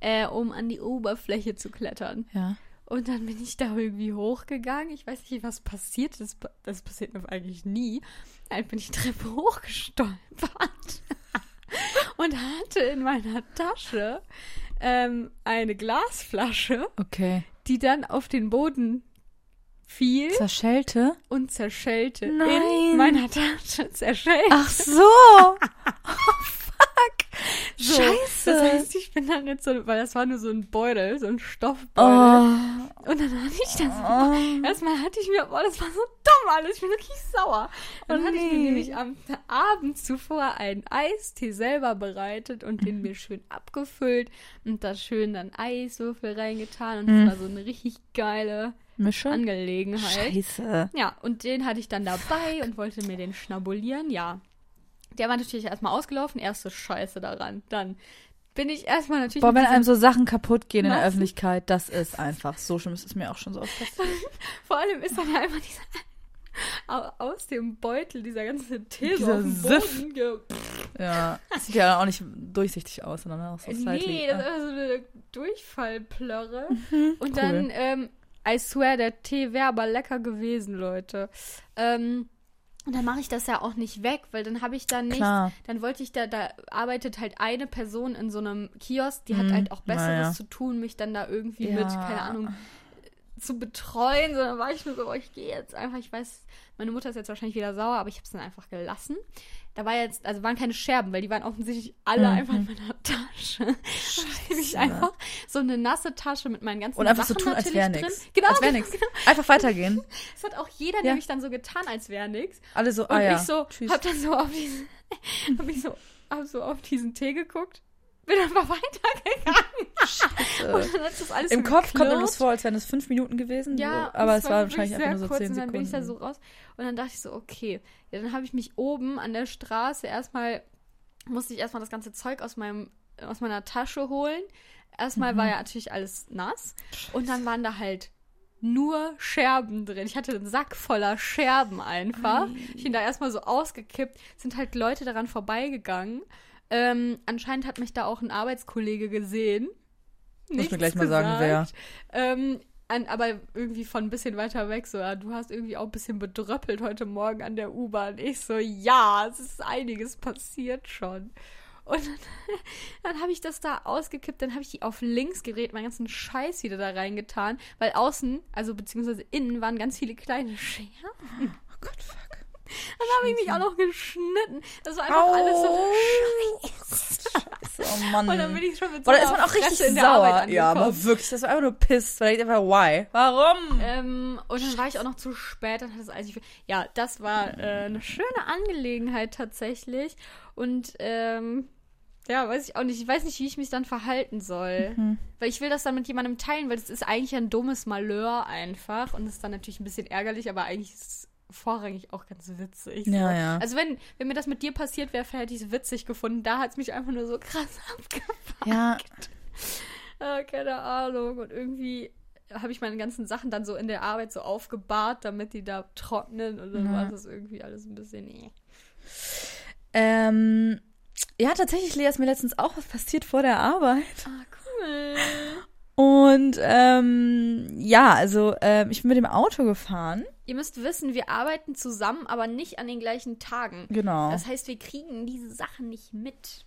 äh, 0.00 0.26
um 0.26 0.52
an 0.52 0.68
die 0.68 0.80
Oberfläche 0.80 1.54
zu 1.54 1.70
klettern. 1.70 2.26
Ja. 2.32 2.56
Und 2.84 3.08
dann 3.08 3.26
bin 3.26 3.42
ich 3.42 3.56
da 3.56 3.76
irgendwie 3.76 4.12
hochgegangen. 4.12 4.90
Ich 4.94 5.06
weiß 5.06 5.28
nicht, 5.30 5.42
was 5.42 5.60
passiert 5.60 6.20
ist. 6.20 6.38
Das 6.62 6.82
passiert 6.82 7.14
mir 7.14 7.28
eigentlich 7.28 7.64
nie. 7.64 8.00
Dann 8.48 8.64
bin 8.66 8.78
ich 8.78 8.90
die 8.92 8.98
Treppe 9.00 9.34
hochgestolpert 9.34 11.02
und 12.16 12.34
hatte 12.36 12.80
in 12.80 13.02
meiner 13.02 13.42
Tasche 13.54 14.22
ähm, 14.80 15.30
eine 15.42 15.74
Glasflasche, 15.74 16.86
Okay. 17.00 17.42
die 17.66 17.78
dann 17.80 18.04
auf 18.04 18.28
den 18.28 18.50
Boden 18.50 19.02
fiel 19.88 20.30
Zerschellte? 20.32 21.16
und 21.28 21.50
zerschellte. 21.50 22.28
Nein. 22.28 22.62
In 22.92 22.96
meiner 22.96 23.28
Tasche 23.28 23.90
zerschellte. 23.90 24.48
Ach 24.50 24.68
so. 24.68 25.00
So, 27.78 27.94
Scheiße. 27.94 28.50
Das 28.50 28.62
heißt, 28.62 28.96
ich 28.96 29.12
bin 29.12 29.26
dann 29.26 29.44
nicht 29.44 29.62
so, 29.62 29.86
weil 29.86 30.00
das 30.00 30.14
war 30.14 30.24
nur 30.26 30.38
so 30.38 30.48
ein 30.48 30.68
Beutel, 30.70 31.18
so 31.18 31.26
ein 31.26 31.38
Stoffbeutel. 31.38 31.86
oh. 31.96 33.10
Und 33.10 33.20
dann 33.20 33.44
hatte 33.44 33.54
ich 33.54 33.72
das 33.76 33.92
oh. 34.02 34.64
Erstmal 34.66 34.98
hatte 35.02 35.20
ich 35.20 35.28
mir, 35.28 35.44
boah, 35.46 35.62
das 35.64 35.80
war 35.80 35.88
so 35.88 36.00
dumm 36.24 36.54
alles, 36.56 36.74
ich 36.76 36.80
bin 36.80 36.90
wirklich 36.90 37.16
sauer. 37.32 37.68
Und 38.02 38.08
dann 38.08 38.22
Oh 38.22 38.26
hatte 38.26 38.36
ich 38.36 38.52
mir 38.52 38.58
nämlich 38.58 38.96
am 38.96 39.16
Abend 39.46 39.98
zuvor 39.98 40.54
einen 40.58 40.84
Eistee 40.90 41.52
selber 41.52 41.94
bereitet 41.94 42.64
und 42.64 42.84
den 42.86 43.02
mir 43.02 43.14
schön 43.14 43.42
abgefüllt 43.48 44.30
und 44.64 44.82
da 44.82 44.94
schön 44.94 45.34
dann 45.34 45.52
Eiswürfel 45.56 46.32
reingetan 46.38 47.00
und 47.00 47.06
Mhm. 47.06 47.26
das 47.26 47.38
war 47.38 47.46
so 47.46 47.50
eine 47.52 47.64
richtig 47.66 47.96
geile 48.14 48.72
Mische? 48.96 49.30
Angelegenheit. 49.30 50.32
Scheiße. 50.34 50.90
Ja, 50.94 51.14
und 51.22 51.44
den 51.44 51.66
hatte 51.66 51.78
ich 51.80 51.88
dann 51.88 52.04
dabei 52.04 52.62
und 52.64 52.76
wollte 52.78 53.02
mir 53.06 53.16
den 53.18 53.34
schnabulieren, 53.34 54.10
ja. 54.10 54.40
Der 55.18 55.28
war 55.28 55.36
natürlich 55.36 55.64
erstmal 55.66 55.92
ausgelaufen, 55.98 56.40
erste 56.40 56.70
Scheiße 56.70 57.20
daran. 57.20 57.62
Dann 57.68 57.96
bin 58.54 58.68
ich 58.68 58.86
erstmal 58.86 59.20
natürlich 59.20 59.42
Boah, 59.42 59.54
wenn 59.54 59.66
einem 59.66 59.82
so 59.82 59.94
Sachen 59.94 60.24
kaputt 60.24 60.68
gehen 60.68 60.84
in 60.84 60.90
der 60.90 60.98
Massen- 61.00 61.08
Öffentlichkeit, 61.08 61.68
das 61.70 61.88
ist 61.88 62.18
einfach 62.18 62.56
so 62.58 62.78
schlimm. 62.78 62.94
Ist 62.94 63.14
mir 63.16 63.30
auch 63.30 63.38
schon 63.38 63.52
so 63.54 63.60
oft 63.60 63.78
passiert. 63.78 64.08
Vor 64.64 64.78
allem 64.78 65.02
ist 65.02 65.16
dann 65.16 65.32
ja 65.32 65.40
einfach 65.40 65.60
dieser 65.60 65.82
au- 66.86 67.12
aus 67.32 67.46
dem 67.46 67.76
Beutel 67.76 68.22
dieser 68.22 68.44
ganze 68.46 68.84
Tee 68.84 69.16
so 69.16 69.42
Siff. 69.42 70.04
Ja. 70.98 71.38
Das 71.52 71.66
sieht 71.66 71.74
ja 71.74 72.00
auch 72.00 72.06
nicht 72.06 72.22
durchsichtig 72.34 73.04
aus, 73.04 73.22
sondern 73.24 73.42
auch 73.54 73.58
so 73.60 73.70
Nee, 73.70 73.76
slightly. 73.78 74.26
das 74.28 74.40
ist 74.40 74.46
einfach 74.46 74.60
so 74.60 74.68
eine 74.68 75.04
Durchfallplörre. 75.32 76.66
Und 76.68 76.90
Mhm, 76.90 77.16
cool. 77.20 77.30
dann, 77.34 77.70
ähm, 77.72 78.08
I 78.48 78.58
swear, 78.58 78.96
der 78.96 79.22
Tee 79.22 79.52
wäre 79.52 79.66
aber 79.66 79.86
lecker 79.86 80.18
gewesen, 80.20 80.74
Leute. 80.76 81.28
Ähm, 81.74 82.28
und 82.86 82.94
dann 82.94 83.04
mache 83.04 83.20
ich 83.20 83.28
das 83.28 83.46
ja 83.46 83.60
auch 83.60 83.74
nicht 83.74 84.02
weg, 84.02 84.22
weil 84.30 84.44
dann 84.44 84.62
habe 84.62 84.76
ich 84.76 84.86
da 84.86 85.02
nicht, 85.02 85.20
dann 85.66 85.82
wollte 85.82 86.02
ich 86.02 86.12
da, 86.12 86.26
da 86.26 86.50
arbeitet 86.70 87.18
halt 87.18 87.34
eine 87.40 87.66
Person 87.66 88.14
in 88.14 88.30
so 88.30 88.38
einem 88.38 88.70
Kiosk, 88.78 89.26
die 89.26 89.36
hat 89.36 89.46
Mhm, 89.46 89.52
halt 89.52 89.72
auch 89.72 89.80
Besseres 89.82 90.16
naja. 90.16 90.32
zu 90.32 90.44
tun, 90.44 90.80
mich 90.80 90.96
dann 90.96 91.12
da 91.12 91.26
irgendwie 91.28 91.66
Ja. 91.68 91.74
mit, 91.74 92.00
keine 92.00 92.22
Ahnung, 92.22 92.54
zu 93.38 93.58
betreuen, 93.58 94.34
sondern 94.34 94.58
war 94.58 94.72
ich 94.72 94.84
nur 94.86 94.94
so, 94.94 95.08
oh, 95.08 95.12
ich 95.12 95.32
gehe 95.32 95.48
jetzt 95.48 95.74
einfach, 95.74 95.98
ich 95.98 96.10
weiß, 96.12 96.42
meine 96.78 96.90
Mutter 96.90 97.10
ist 97.10 97.16
jetzt 97.16 97.28
wahrscheinlich 97.28 97.54
wieder 97.56 97.74
sauer, 97.74 97.96
aber 97.96 98.08
ich 98.08 98.16
habe 98.16 98.24
es 98.24 98.30
dann 98.30 98.40
einfach 98.40 98.68
gelassen. 98.68 99.16
Da 99.74 99.84
war 99.84 99.94
jetzt, 99.94 100.24
also 100.24 100.42
waren 100.42 100.56
keine 100.56 100.72
Scherben, 100.72 101.12
weil 101.12 101.20
die 101.20 101.28
waren 101.28 101.42
offensichtlich 101.42 101.94
alle 102.06 102.28
Mhm. 102.30 102.38
einfach 102.38 102.54
in 102.54 102.64
meiner 102.64 103.02
Tasche. 103.02 103.76
Ich 104.58 104.78
einfach 104.78 105.12
so 105.48 105.58
eine 105.58 105.76
nasse 105.76 106.14
Tasche 106.14 106.48
mit 106.48 106.62
meinen 106.62 106.80
ganzen 106.80 106.98
Und 106.98 107.06
einfach 107.06 107.24
so 107.26 107.34
Sachen 107.34 107.44
tun, 107.44 107.52
als 107.54 107.72
wäre 107.74 107.90
nichts. 107.90 108.26
Genau, 108.32 108.48
Als 108.48 108.62
wäre 108.62 108.72
genau, 108.72 108.86
nichts. 108.86 108.98
Einfach 109.26 109.48
weitergehen. 109.48 110.00
Das 110.40 110.50
hat 110.50 110.58
auch 110.58 110.68
jeder 110.78 110.98
Ja. 110.98 111.04
nämlich 111.04 111.26
dann 111.26 111.40
so 111.42 111.50
getan, 111.50 111.82
als 111.88 112.08
wäre 112.08 112.28
nichts. 112.28 112.60
Alle 112.74 112.92
so, 112.92 113.02
Und 113.02 113.10
ah 113.10 113.20
ja. 113.22 113.36
ich 113.36 113.42
so, 113.42 113.64
Tschüss. 113.68 113.90
hab 113.92 114.00
dann 114.00 114.18
so 114.18 114.32
auf 114.34 114.50
diesen, 114.50 114.88
hab 115.58 115.68
ich 115.68 115.82
so, 115.82 115.94
hab 116.30 116.46
so 116.46 116.62
auf 116.62 116.80
diesen 116.80 117.12
Tee 117.14 117.34
geguckt. 117.34 117.82
Bin 118.26 118.38
einfach 118.40 118.68
weitergegangen. 118.68 120.74
Und 120.74 120.94
dann 120.94 121.02
hat 121.04 121.20
das 121.20 121.30
alles 121.32 121.50
Im 121.52 121.64
Kopf 121.64 121.94
kommt 121.94 122.10
mir 122.10 122.20
das 122.20 122.36
vor, 122.36 122.50
als 122.50 122.64
wären 122.64 122.74
es 122.74 122.84
fünf 122.84 123.08
Minuten 123.08 123.36
gewesen. 123.36 123.78
Ja, 123.78 124.10
so. 124.12 124.18
aber 124.18 124.36
es 124.36 124.44
war 124.44 124.62
wahrscheinlich 124.64 124.94
einfach 124.94 125.10
nur 125.10 125.18
so 125.18 125.28
kurz 125.28 125.38
zehn 125.38 125.50
und 125.52 125.56
dann 125.56 125.72
bin 125.72 125.82
ich 125.82 125.90
da 125.90 126.02
Sekunden. 126.02 126.20
so 126.20 126.26
raus 126.26 126.40
und 126.76 126.84
dann 126.84 126.96
dachte 126.96 127.10
ich 127.14 127.20
so, 127.20 127.32
okay, 127.32 127.80
ja, 128.10 128.20
dann 128.20 128.32
habe 128.32 128.44
ich 128.44 128.52
mich 128.52 128.76
oben 128.76 129.18
an 129.18 129.32
der 129.32 129.46
Straße 129.46 130.06
erstmal 130.06 130.62
musste 131.28 131.54
ich 131.54 131.60
erstmal 131.60 131.80
das 131.80 131.90
ganze 131.90 132.12
Zeug 132.12 132.42
aus 132.42 132.56
meinem 132.56 132.90
aus 133.22 133.40
meiner 133.40 133.64
Tasche 133.64 134.08
holen. 134.08 134.42
Erstmal 134.98 135.32
Mhm. 135.34 135.38
war 135.38 135.46
ja 135.48 135.56
natürlich 135.56 135.92
alles 135.92 136.26
nass 136.30 136.74
und 137.12 137.28
dann 137.28 137.44
waren 137.44 137.62
da 137.62 137.78
halt 137.78 138.10
nur 138.60 139.14
Scherben 139.18 139.86
drin. 139.86 140.06
Ich 140.06 140.16
hatte 140.16 140.32
einen 140.32 140.46
Sack 140.46 140.76
voller 140.76 141.18
Scherben 141.18 141.80
einfach. 141.80 142.48
Ich 142.74 142.84
bin 142.84 142.92
da 142.92 143.00
erstmal 143.00 143.30
so 143.30 143.40
ausgekippt, 143.40 144.18
sind 144.36 144.56
halt 144.56 144.74
Leute 144.74 145.04
daran 145.04 145.26
vorbeigegangen. 145.26 146.22
Ähm, 146.70 147.18
anscheinend 147.26 147.66
hat 147.66 147.78
mich 147.78 147.92
da 147.92 148.04
auch 148.04 148.22
ein 148.22 148.30
Arbeitskollege 148.30 149.08
gesehen. 149.08 149.68
Muss 150.50 150.70
mir 150.70 150.78
gleich 150.78 150.94
mal 150.94 151.08
sagen, 151.08 151.36
wer. 151.38 151.66
ähm, 152.12 152.60
an, 152.88 153.06
aber 153.06 153.40
irgendwie 153.54 153.84
von 153.84 154.04
ein 154.04 154.10
bisschen 154.10 154.36
weiter 154.36 154.68
weg, 154.68 154.86
so, 154.86 154.98
ja, 154.98 155.16
du 155.16 155.32
hast 155.32 155.50
irgendwie 155.50 155.76
auch 155.76 155.86
ein 155.86 155.90
bisschen 155.90 156.18
bedröppelt 156.18 156.80
heute 156.80 157.04
Morgen 157.04 157.42
an 157.42 157.56
der 157.56 157.74
U-Bahn. 157.74 158.18
Ich 158.18 158.40
so, 158.40 158.58
ja, 158.58 159.26
es 159.28 159.40
ist 159.40 159.60
einiges 159.64 160.16
passiert 160.16 160.88
schon. 160.88 161.32
Und 161.84 162.04
dann, 162.04 162.18
dann 163.02 163.20
habe 163.20 163.32
ich 163.32 163.40
das 163.40 163.60
da 163.60 163.80
ausgekippt, 163.84 164.42
dann 164.42 164.52
habe 164.52 164.62
ich 164.62 164.70
die 164.70 164.82
auf 164.82 165.00
links 165.00 165.42
gedreht, 165.42 165.72
meinen 165.72 165.84
ganzen 165.84 166.08
Scheiß 166.08 166.62
wieder 166.62 166.76
da 166.76 166.90
reingetan, 166.90 167.58
weil 167.78 167.92
außen, 167.92 168.40
also 168.52 168.74
beziehungsweise 168.74 169.24
innen, 169.30 169.60
waren 169.60 169.78
ganz 169.78 169.98
viele 169.98 170.14
kleine 170.14 170.56
Scherben. 170.56 170.90
Oh 171.40 171.78
Gott, 171.80 172.02
fuck. 172.02 172.35
Dann 172.98 173.08
habe 173.18 173.30
ich 173.30 173.34
mich 173.36 173.52
auch 173.52 173.58
noch 173.58 173.76
geschnitten. 173.76 174.62
Das 174.84 174.96
war 174.96 175.04
einfach 175.04 175.32
alles 175.32 175.60
so 175.60 176.96
Scheiße, 177.26 177.94
oh 177.94 178.04
Mann. 178.10 178.28
Und 178.28 178.38
dann 178.38 178.54
bin 178.54 178.62
ich 178.62 178.78
schon 178.78 178.92
mit 178.92 179.04
so 179.04 179.10
da 179.10 179.18
ist 179.18 179.30
man 179.30 179.40
auch 179.40 179.54
richtig 179.54 179.78
Fresse 179.78 179.86
in 179.86 179.94
der 179.94 180.08
Arbeit 180.08 180.44
sauer. 180.44 180.52
Ja, 180.52 180.70
aber 180.70 181.04
wirklich, 181.04 181.28
das 181.28 181.42
war 181.42 181.50
einfach 181.50 181.62
nur 181.62 181.72
piss. 181.72 182.20
Weil 182.20 182.36
ich 182.36 182.40
einfach, 182.42 182.62
why? 182.62 183.06
Warum? 183.12 183.80
Ähm, 183.82 184.40
und 184.48 184.62
dann 184.62 184.78
war 184.78 184.88
ich 184.88 184.98
auch 184.98 185.04
noch 185.04 185.16
zu 185.16 185.32
spät, 185.32 185.82
dann 185.82 185.92
hat 185.92 186.00
es 186.00 186.26
nicht. 186.26 186.40
Ja, 186.66 186.86
das 186.94 187.20
war 187.20 187.58
äh, 187.58 187.84
eine 187.86 188.02
schöne 188.02 188.46
Angelegenheit 188.46 189.34
tatsächlich. 189.34 190.16
Und 190.54 190.94
ähm, 190.98 191.68
ja, 192.28 192.48
weiß 192.48 192.68
ich 192.68 192.76
auch 192.76 192.82
nicht. 192.82 193.00
Ich 193.00 193.06
weiß 193.06 193.24
nicht, 193.24 193.38
wie 193.38 193.46
ich 193.46 193.56
mich 193.56 193.70
dann 193.70 193.84
verhalten 193.84 194.40
soll. 194.40 194.94
Mhm. 194.96 195.18
Weil 195.38 195.48
ich 195.48 195.60
will 195.60 195.70
das 195.70 195.84
dann 195.84 195.94
mit 195.94 196.08
jemandem 196.08 196.38
teilen, 196.38 196.68
weil 196.68 196.76
das 196.76 196.90
ist 196.90 197.06
eigentlich 197.06 197.36
ein 197.36 197.50
dummes 197.50 197.86
Malheur 197.86 198.46
einfach. 198.46 199.14
Und 199.14 199.26
das 199.26 199.34
ist 199.34 199.44
dann 199.44 199.52
natürlich 199.52 199.80
ein 199.80 199.84
bisschen 199.84 200.06
ärgerlich, 200.06 200.50
aber 200.50 200.64
eigentlich 200.64 200.92
ist 200.92 201.02
es 201.02 201.28
vorrangig 201.50 202.12
auch 202.12 202.26
ganz 202.26 202.50
witzig. 202.56 203.06
Ja, 203.06 203.12
so. 203.28 203.34
ja. 203.34 203.58
Also 203.58 203.76
wenn, 203.76 203.98
wenn 204.18 204.28
mir 204.28 204.34
das 204.34 204.46
mit 204.46 204.62
dir 204.62 204.72
passiert 204.72 205.12
wäre, 205.12 205.24
hätte 205.32 205.54
ich 205.54 205.62
es 205.62 205.70
witzig 205.70 206.06
gefunden. 206.06 206.42
Da 206.42 206.58
hat 206.58 206.72
es 206.72 206.76
mich 206.76 206.92
einfach 206.92 207.12
nur 207.12 207.26
so 207.26 207.38
krass 207.38 207.78
abgefuckt. 207.98 208.66
Ja, 208.66 208.98
Äh, 210.18 210.44
keine 210.44 210.76
Ahnung. 210.78 211.38
Und 211.38 211.52
irgendwie 211.52 212.10
habe 212.52 212.72
ich 212.72 212.80
meine 212.80 212.96
ganzen 212.96 213.26
Sachen 213.26 213.50
dann 213.50 213.64
so 213.64 213.74
in 213.76 213.88
der 213.88 214.02
Arbeit 214.02 214.32
so 214.32 214.40
aufgebahrt, 214.40 215.24
damit 215.24 215.52
die 215.52 215.62
da 215.64 215.84
trocknen. 215.94 216.58
Und 216.60 216.72
dann 216.72 216.86
Ja. 216.86 216.92
war 216.92 217.06
das 217.06 217.24
irgendwie 217.26 217.62
alles 217.62 217.84
ein 217.86 217.94
bisschen. 217.94 218.26
eh. 218.28 218.50
ähm, 219.92 220.80
ja, 221.40 221.52
tatsächlich, 221.54 221.94
Lea, 221.96 222.06
ist 222.08 222.18
mir 222.18 222.26
letztens 222.26 222.58
auch 222.58 222.76
was 222.76 222.84
passiert 222.84 223.24
vor 223.24 223.42
der 223.42 223.58
Arbeit. 223.58 224.02
Ah, 224.26 224.44
cool. 224.84 225.14
Und 225.94 226.58
ähm, 226.60 227.68
ja, 227.78 228.12
also 228.12 228.54
ähm, 228.60 228.90
ich 228.90 229.02
bin 229.02 229.08
mit 229.08 229.16
dem 229.16 229.26
Auto 229.26 229.64
gefahren. 229.64 230.24
Ihr 230.46 230.54
müsst 230.54 230.82
wissen, 230.82 231.12
wir 231.14 231.28
arbeiten 231.28 231.74
zusammen, 231.74 232.26
aber 232.26 232.46
nicht 232.46 232.78
an 232.78 232.86
den 232.86 233.00
gleichen 233.00 233.38
Tagen. 233.38 233.86
Genau. 233.90 234.30
Das 234.30 234.46
heißt, 234.46 234.68
wir 234.68 234.78
kriegen 234.78 235.26
diese 235.26 235.50
Sachen 235.52 235.88
nicht 235.88 236.14
mit. 236.14 236.64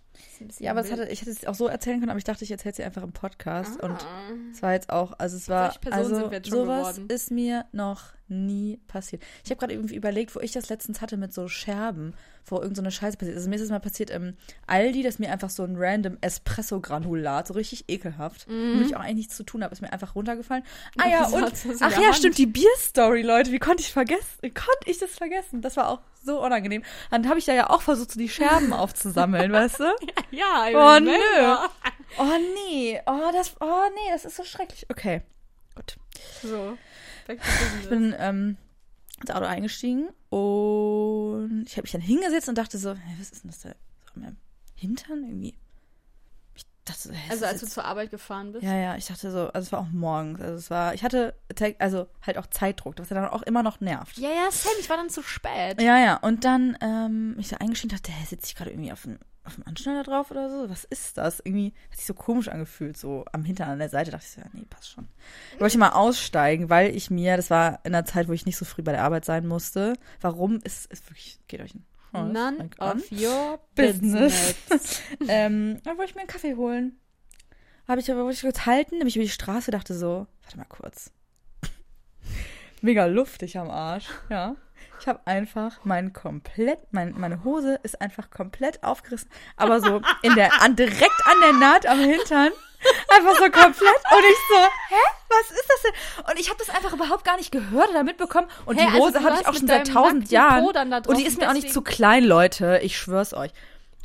Ja, 0.58 0.72
aber 0.72 0.80
hatte, 0.80 1.06
ich 1.08 1.22
hätte 1.22 1.30
es 1.30 1.46
auch 1.46 1.54
so 1.54 1.66
erzählen 1.66 1.98
können, 1.98 2.10
aber 2.10 2.18
ich 2.18 2.24
dachte, 2.24 2.44
ich 2.44 2.50
erzähle 2.50 2.70
es 2.72 2.76
dir 2.76 2.84
einfach 2.84 3.02
im 3.02 3.12
Podcast. 3.12 3.80
Und 3.82 3.92
Ah. 3.92 4.30
es 4.52 4.60
war 4.62 4.72
jetzt 4.74 4.90
auch, 4.90 5.14
also 5.18 5.36
es 5.36 5.48
war, 5.48 5.74
also 5.90 6.14
sowas 6.14 6.42
geworden. 6.42 7.08
ist 7.08 7.30
mir 7.30 7.64
noch 7.72 8.02
nie 8.30 8.78
passiert. 8.86 9.22
Ich 9.44 9.50
habe 9.50 9.58
gerade 9.58 9.74
irgendwie 9.74 9.96
überlegt, 9.96 10.34
wo 10.34 10.40
ich 10.40 10.52
das 10.52 10.68
letztens 10.68 11.00
hatte 11.00 11.16
mit 11.16 11.34
so 11.34 11.48
Scherben, 11.48 12.14
wo 12.46 12.58
irgend 12.60 12.76
so 12.76 12.82
eine 12.82 12.90
Scheiße 12.90 13.16
passiert 13.16 13.36
ist. 13.36 13.40
Also 13.42 13.50
mir 13.50 13.56
ist 13.56 13.62
es 13.62 13.70
mal 13.70 13.80
passiert 13.80 14.10
im 14.10 14.36
Aldi, 14.66 15.02
dass 15.02 15.18
mir 15.18 15.30
einfach 15.30 15.50
so 15.50 15.64
ein 15.64 15.76
random 15.76 16.16
Espresso-Granulat, 16.20 17.48
so 17.48 17.54
richtig 17.54 17.84
ekelhaft, 17.88 18.46
womit 18.48 18.86
ich 18.86 18.96
auch 18.96 19.00
eigentlich 19.00 19.16
nichts 19.16 19.36
zu 19.36 19.42
tun 19.42 19.62
habe, 19.62 19.72
ist 19.72 19.82
mir 19.82 19.92
einfach 19.92 20.14
runtergefallen. 20.14 20.64
Ah 20.98 21.08
ja, 21.08 21.26
und, 21.26 21.42
das 21.42 21.66
ach 21.80 21.92
ja, 21.92 22.06
Hand? 22.06 22.16
stimmt, 22.16 22.38
die 22.38 22.46
Bierstory, 22.46 23.22
Leute, 23.22 23.52
wie 23.52 23.58
konnte 23.58 23.82
ich 23.82 23.92
vergessen, 23.92 24.38
wie 24.40 24.50
konnte 24.50 24.86
ich 24.86 24.98
das 24.98 25.10
vergessen? 25.10 25.60
Das 25.62 25.76
war 25.76 25.88
auch 25.88 26.00
so 26.22 26.44
unangenehm. 26.44 26.82
Dann 27.10 27.28
habe 27.28 27.38
ich 27.38 27.44
da 27.44 27.52
ja 27.52 27.70
auch 27.70 27.82
versucht, 27.82 28.12
so 28.12 28.18
die 28.18 28.28
Scherben 28.28 28.72
aufzusammeln, 28.72 29.52
weißt 29.52 29.80
du? 29.80 29.84
Ja, 30.30 30.68
I 30.68 30.74
Oh, 30.74 30.94
remember. 30.94 31.70
Oh 32.18 32.24
nee, 32.54 33.00
oh 33.06 33.30
das, 33.32 33.54
oh 33.60 33.82
nee, 33.94 34.10
das 34.12 34.24
ist 34.24 34.36
so 34.36 34.44
schrecklich. 34.44 34.86
Okay, 34.90 35.22
gut. 35.74 35.96
So. 36.42 36.76
To 37.38 37.42
Ich 37.82 37.88
bin 37.88 38.14
ähm, 38.18 38.56
ins 39.20 39.30
Auto 39.30 39.44
eingestiegen 39.46 40.08
und 40.28 41.64
ich 41.66 41.72
habe 41.76 41.82
mich 41.82 41.92
dann 41.92 42.00
hingesetzt 42.00 42.48
und 42.48 42.56
dachte 42.58 42.78
so, 42.78 42.94
hä, 42.94 43.16
was 43.18 43.30
ist 43.30 43.44
denn 43.44 43.50
das 43.50 43.60
da 43.60 43.68
so 43.70 43.74
an 44.14 44.22
meinem 44.22 44.36
Hintern 44.74 45.24
irgendwie? 45.24 45.54
Ich 46.54 46.64
dachte, 46.84 47.10
ist 47.10 47.30
Also, 47.30 47.44
als 47.44 47.60
du 47.60 47.66
zur 47.66 47.84
Arbeit 47.84 48.10
gefahren 48.10 48.52
bist? 48.52 48.64
ja, 48.64 48.74
ja, 48.74 48.96
ich 48.96 49.06
dachte 49.06 49.30
so, 49.30 49.48
also 49.50 49.58
es 49.66 49.72
war 49.72 49.80
auch 49.80 49.90
morgens, 49.92 50.40
also 50.40 50.54
es 50.56 50.70
war, 50.70 50.94
ich 50.94 51.04
hatte, 51.04 51.34
te- 51.54 51.76
also 51.78 52.06
halt 52.26 52.38
auch 52.38 52.46
Zeitdruck, 52.46 52.94
was 52.98 53.10
ja 53.10 53.16
dann 53.20 53.28
auch 53.28 53.42
immer 53.42 53.62
noch 53.62 53.80
nervt. 53.80 54.16
Ja, 54.18 54.30
ja, 54.30 54.50
Sam, 54.50 54.72
ich 54.80 54.88
war 54.88 54.96
dann 54.96 55.10
zu 55.10 55.22
spät. 55.22 55.80
Ja, 55.80 55.98
ja, 55.98 56.16
und 56.16 56.44
dann 56.44 56.76
ähm, 56.80 57.36
mich 57.36 57.48
so 57.48 57.56
eingestiegen 57.56 57.94
dachte, 57.94 58.10
hä, 58.12 58.24
sitze 58.24 58.46
ich 58.46 58.56
gerade 58.56 58.70
irgendwie 58.70 58.92
auf 58.92 59.02
dem, 59.02 59.18
auf 59.44 59.54
dem 59.54 59.66
Anschneider 59.66 60.02
drauf 60.02 60.30
oder 60.30 60.50
so? 60.50 60.68
Was 60.70 60.84
ist 60.84 61.16
das? 61.18 61.40
Irgendwie 61.40 61.72
hat 61.90 61.96
sich 61.96 62.06
so 62.06 62.14
komisch 62.14 62.48
angefühlt, 62.48 62.96
so 62.96 63.24
am 63.32 63.44
Hintern 63.44 63.70
an 63.70 63.78
der 63.78 63.88
Seite. 63.88 64.10
Dachte 64.10 64.24
ich 64.26 64.32
so, 64.32 64.40
ja, 64.40 64.46
nee, 64.52 64.66
passt 64.68 64.90
schon. 64.90 65.08
Ich 65.54 65.60
wollte 65.60 65.78
mal 65.78 65.90
aussteigen, 65.90 66.68
weil 66.68 66.94
ich 66.94 67.10
mir, 67.10 67.36
das 67.36 67.50
war 67.50 67.80
in 67.84 67.94
einer 67.94 68.04
Zeit, 68.04 68.28
wo 68.28 68.32
ich 68.32 68.46
nicht 68.46 68.56
so 68.56 68.64
früh 68.64 68.82
bei 68.82 68.92
der 68.92 69.02
Arbeit 69.02 69.24
sein 69.24 69.46
musste. 69.46 69.94
Warum 70.20 70.60
ist, 70.62 70.86
ist 70.92 71.08
wirklich, 71.08 71.38
geht 71.48 71.60
euch 71.60 71.74
ein 71.74 71.84
Scheiß 72.12 72.32
None 72.32 72.68
of 72.78 73.12
your 73.12 73.60
Business. 73.74 74.54
business. 74.68 75.02
ähm, 75.28 75.80
dann 75.84 75.96
wollte 75.96 76.10
ich 76.10 76.14
mir 76.14 76.22
einen 76.22 76.28
Kaffee 76.28 76.56
holen. 76.56 76.98
Habe 77.86 78.00
ich 78.00 78.10
aber 78.10 78.24
wollte 78.24 78.36
ich 78.36 78.42
kurz 78.42 78.66
halten, 78.66 78.98
nämlich 78.98 79.16
über 79.16 79.24
die 79.24 79.30
Straße, 79.30 79.70
dachte 79.70 79.94
so, 79.94 80.26
warte 80.42 80.56
mal 80.56 80.64
kurz. 80.64 81.10
Mega 82.82 83.06
luftig 83.06 83.58
am 83.58 83.70
Arsch, 83.70 84.08
ja. 84.28 84.56
Ich 85.00 85.08
habe 85.08 85.20
einfach 85.24 85.78
mein 85.84 86.12
komplett, 86.12 86.78
mein, 86.90 87.14
meine 87.18 87.42
Hose 87.42 87.80
ist 87.82 88.00
einfach 88.02 88.30
komplett 88.30 88.84
aufgerissen, 88.84 89.30
aber 89.56 89.80
so 89.80 90.02
in 90.22 90.34
der, 90.34 90.62
an, 90.62 90.76
direkt 90.76 91.26
an 91.26 91.36
der 91.42 91.52
Naht 91.54 91.86
am 91.86 91.98
Hintern. 91.98 92.52
Einfach 93.08 93.34
so 93.36 93.44
komplett. 93.44 93.96
Und 94.10 94.24
ich 94.30 94.36
so, 94.48 94.56
hä? 94.88 95.02
Was 95.28 95.50
ist 95.50 95.68
das 95.68 95.82
denn? 95.82 96.24
Und 96.30 96.40
ich 96.40 96.48
habe 96.48 96.58
das 96.58 96.74
einfach 96.74 96.92
überhaupt 96.92 97.24
gar 97.24 97.36
nicht 97.36 97.52
gehört 97.52 97.90
oder 97.90 98.04
mitbekommen. 98.04 98.48
Und 98.64 98.76
Hä, 98.76 98.86
die 98.86 98.86
also 98.88 98.98
Hose 98.98 99.12
du 99.18 99.24
habe 99.24 99.36
ich 99.40 99.46
auch 99.46 99.54
schon 99.54 99.66
seit 99.66 99.86
tausend 99.88 100.30
Jahren. 100.30 100.64
Und 100.64 101.18
die 101.18 101.26
ist 101.26 101.38
mir 101.38 101.48
auch 101.48 101.54
nicht 101.54 101.72
zu 101.72 101.82
klein, 101.82 102.24
Leute. 102.24 102.80
Ich 102.82 102.98
schwör's 102.98 103.34
euch. 103.34 103.52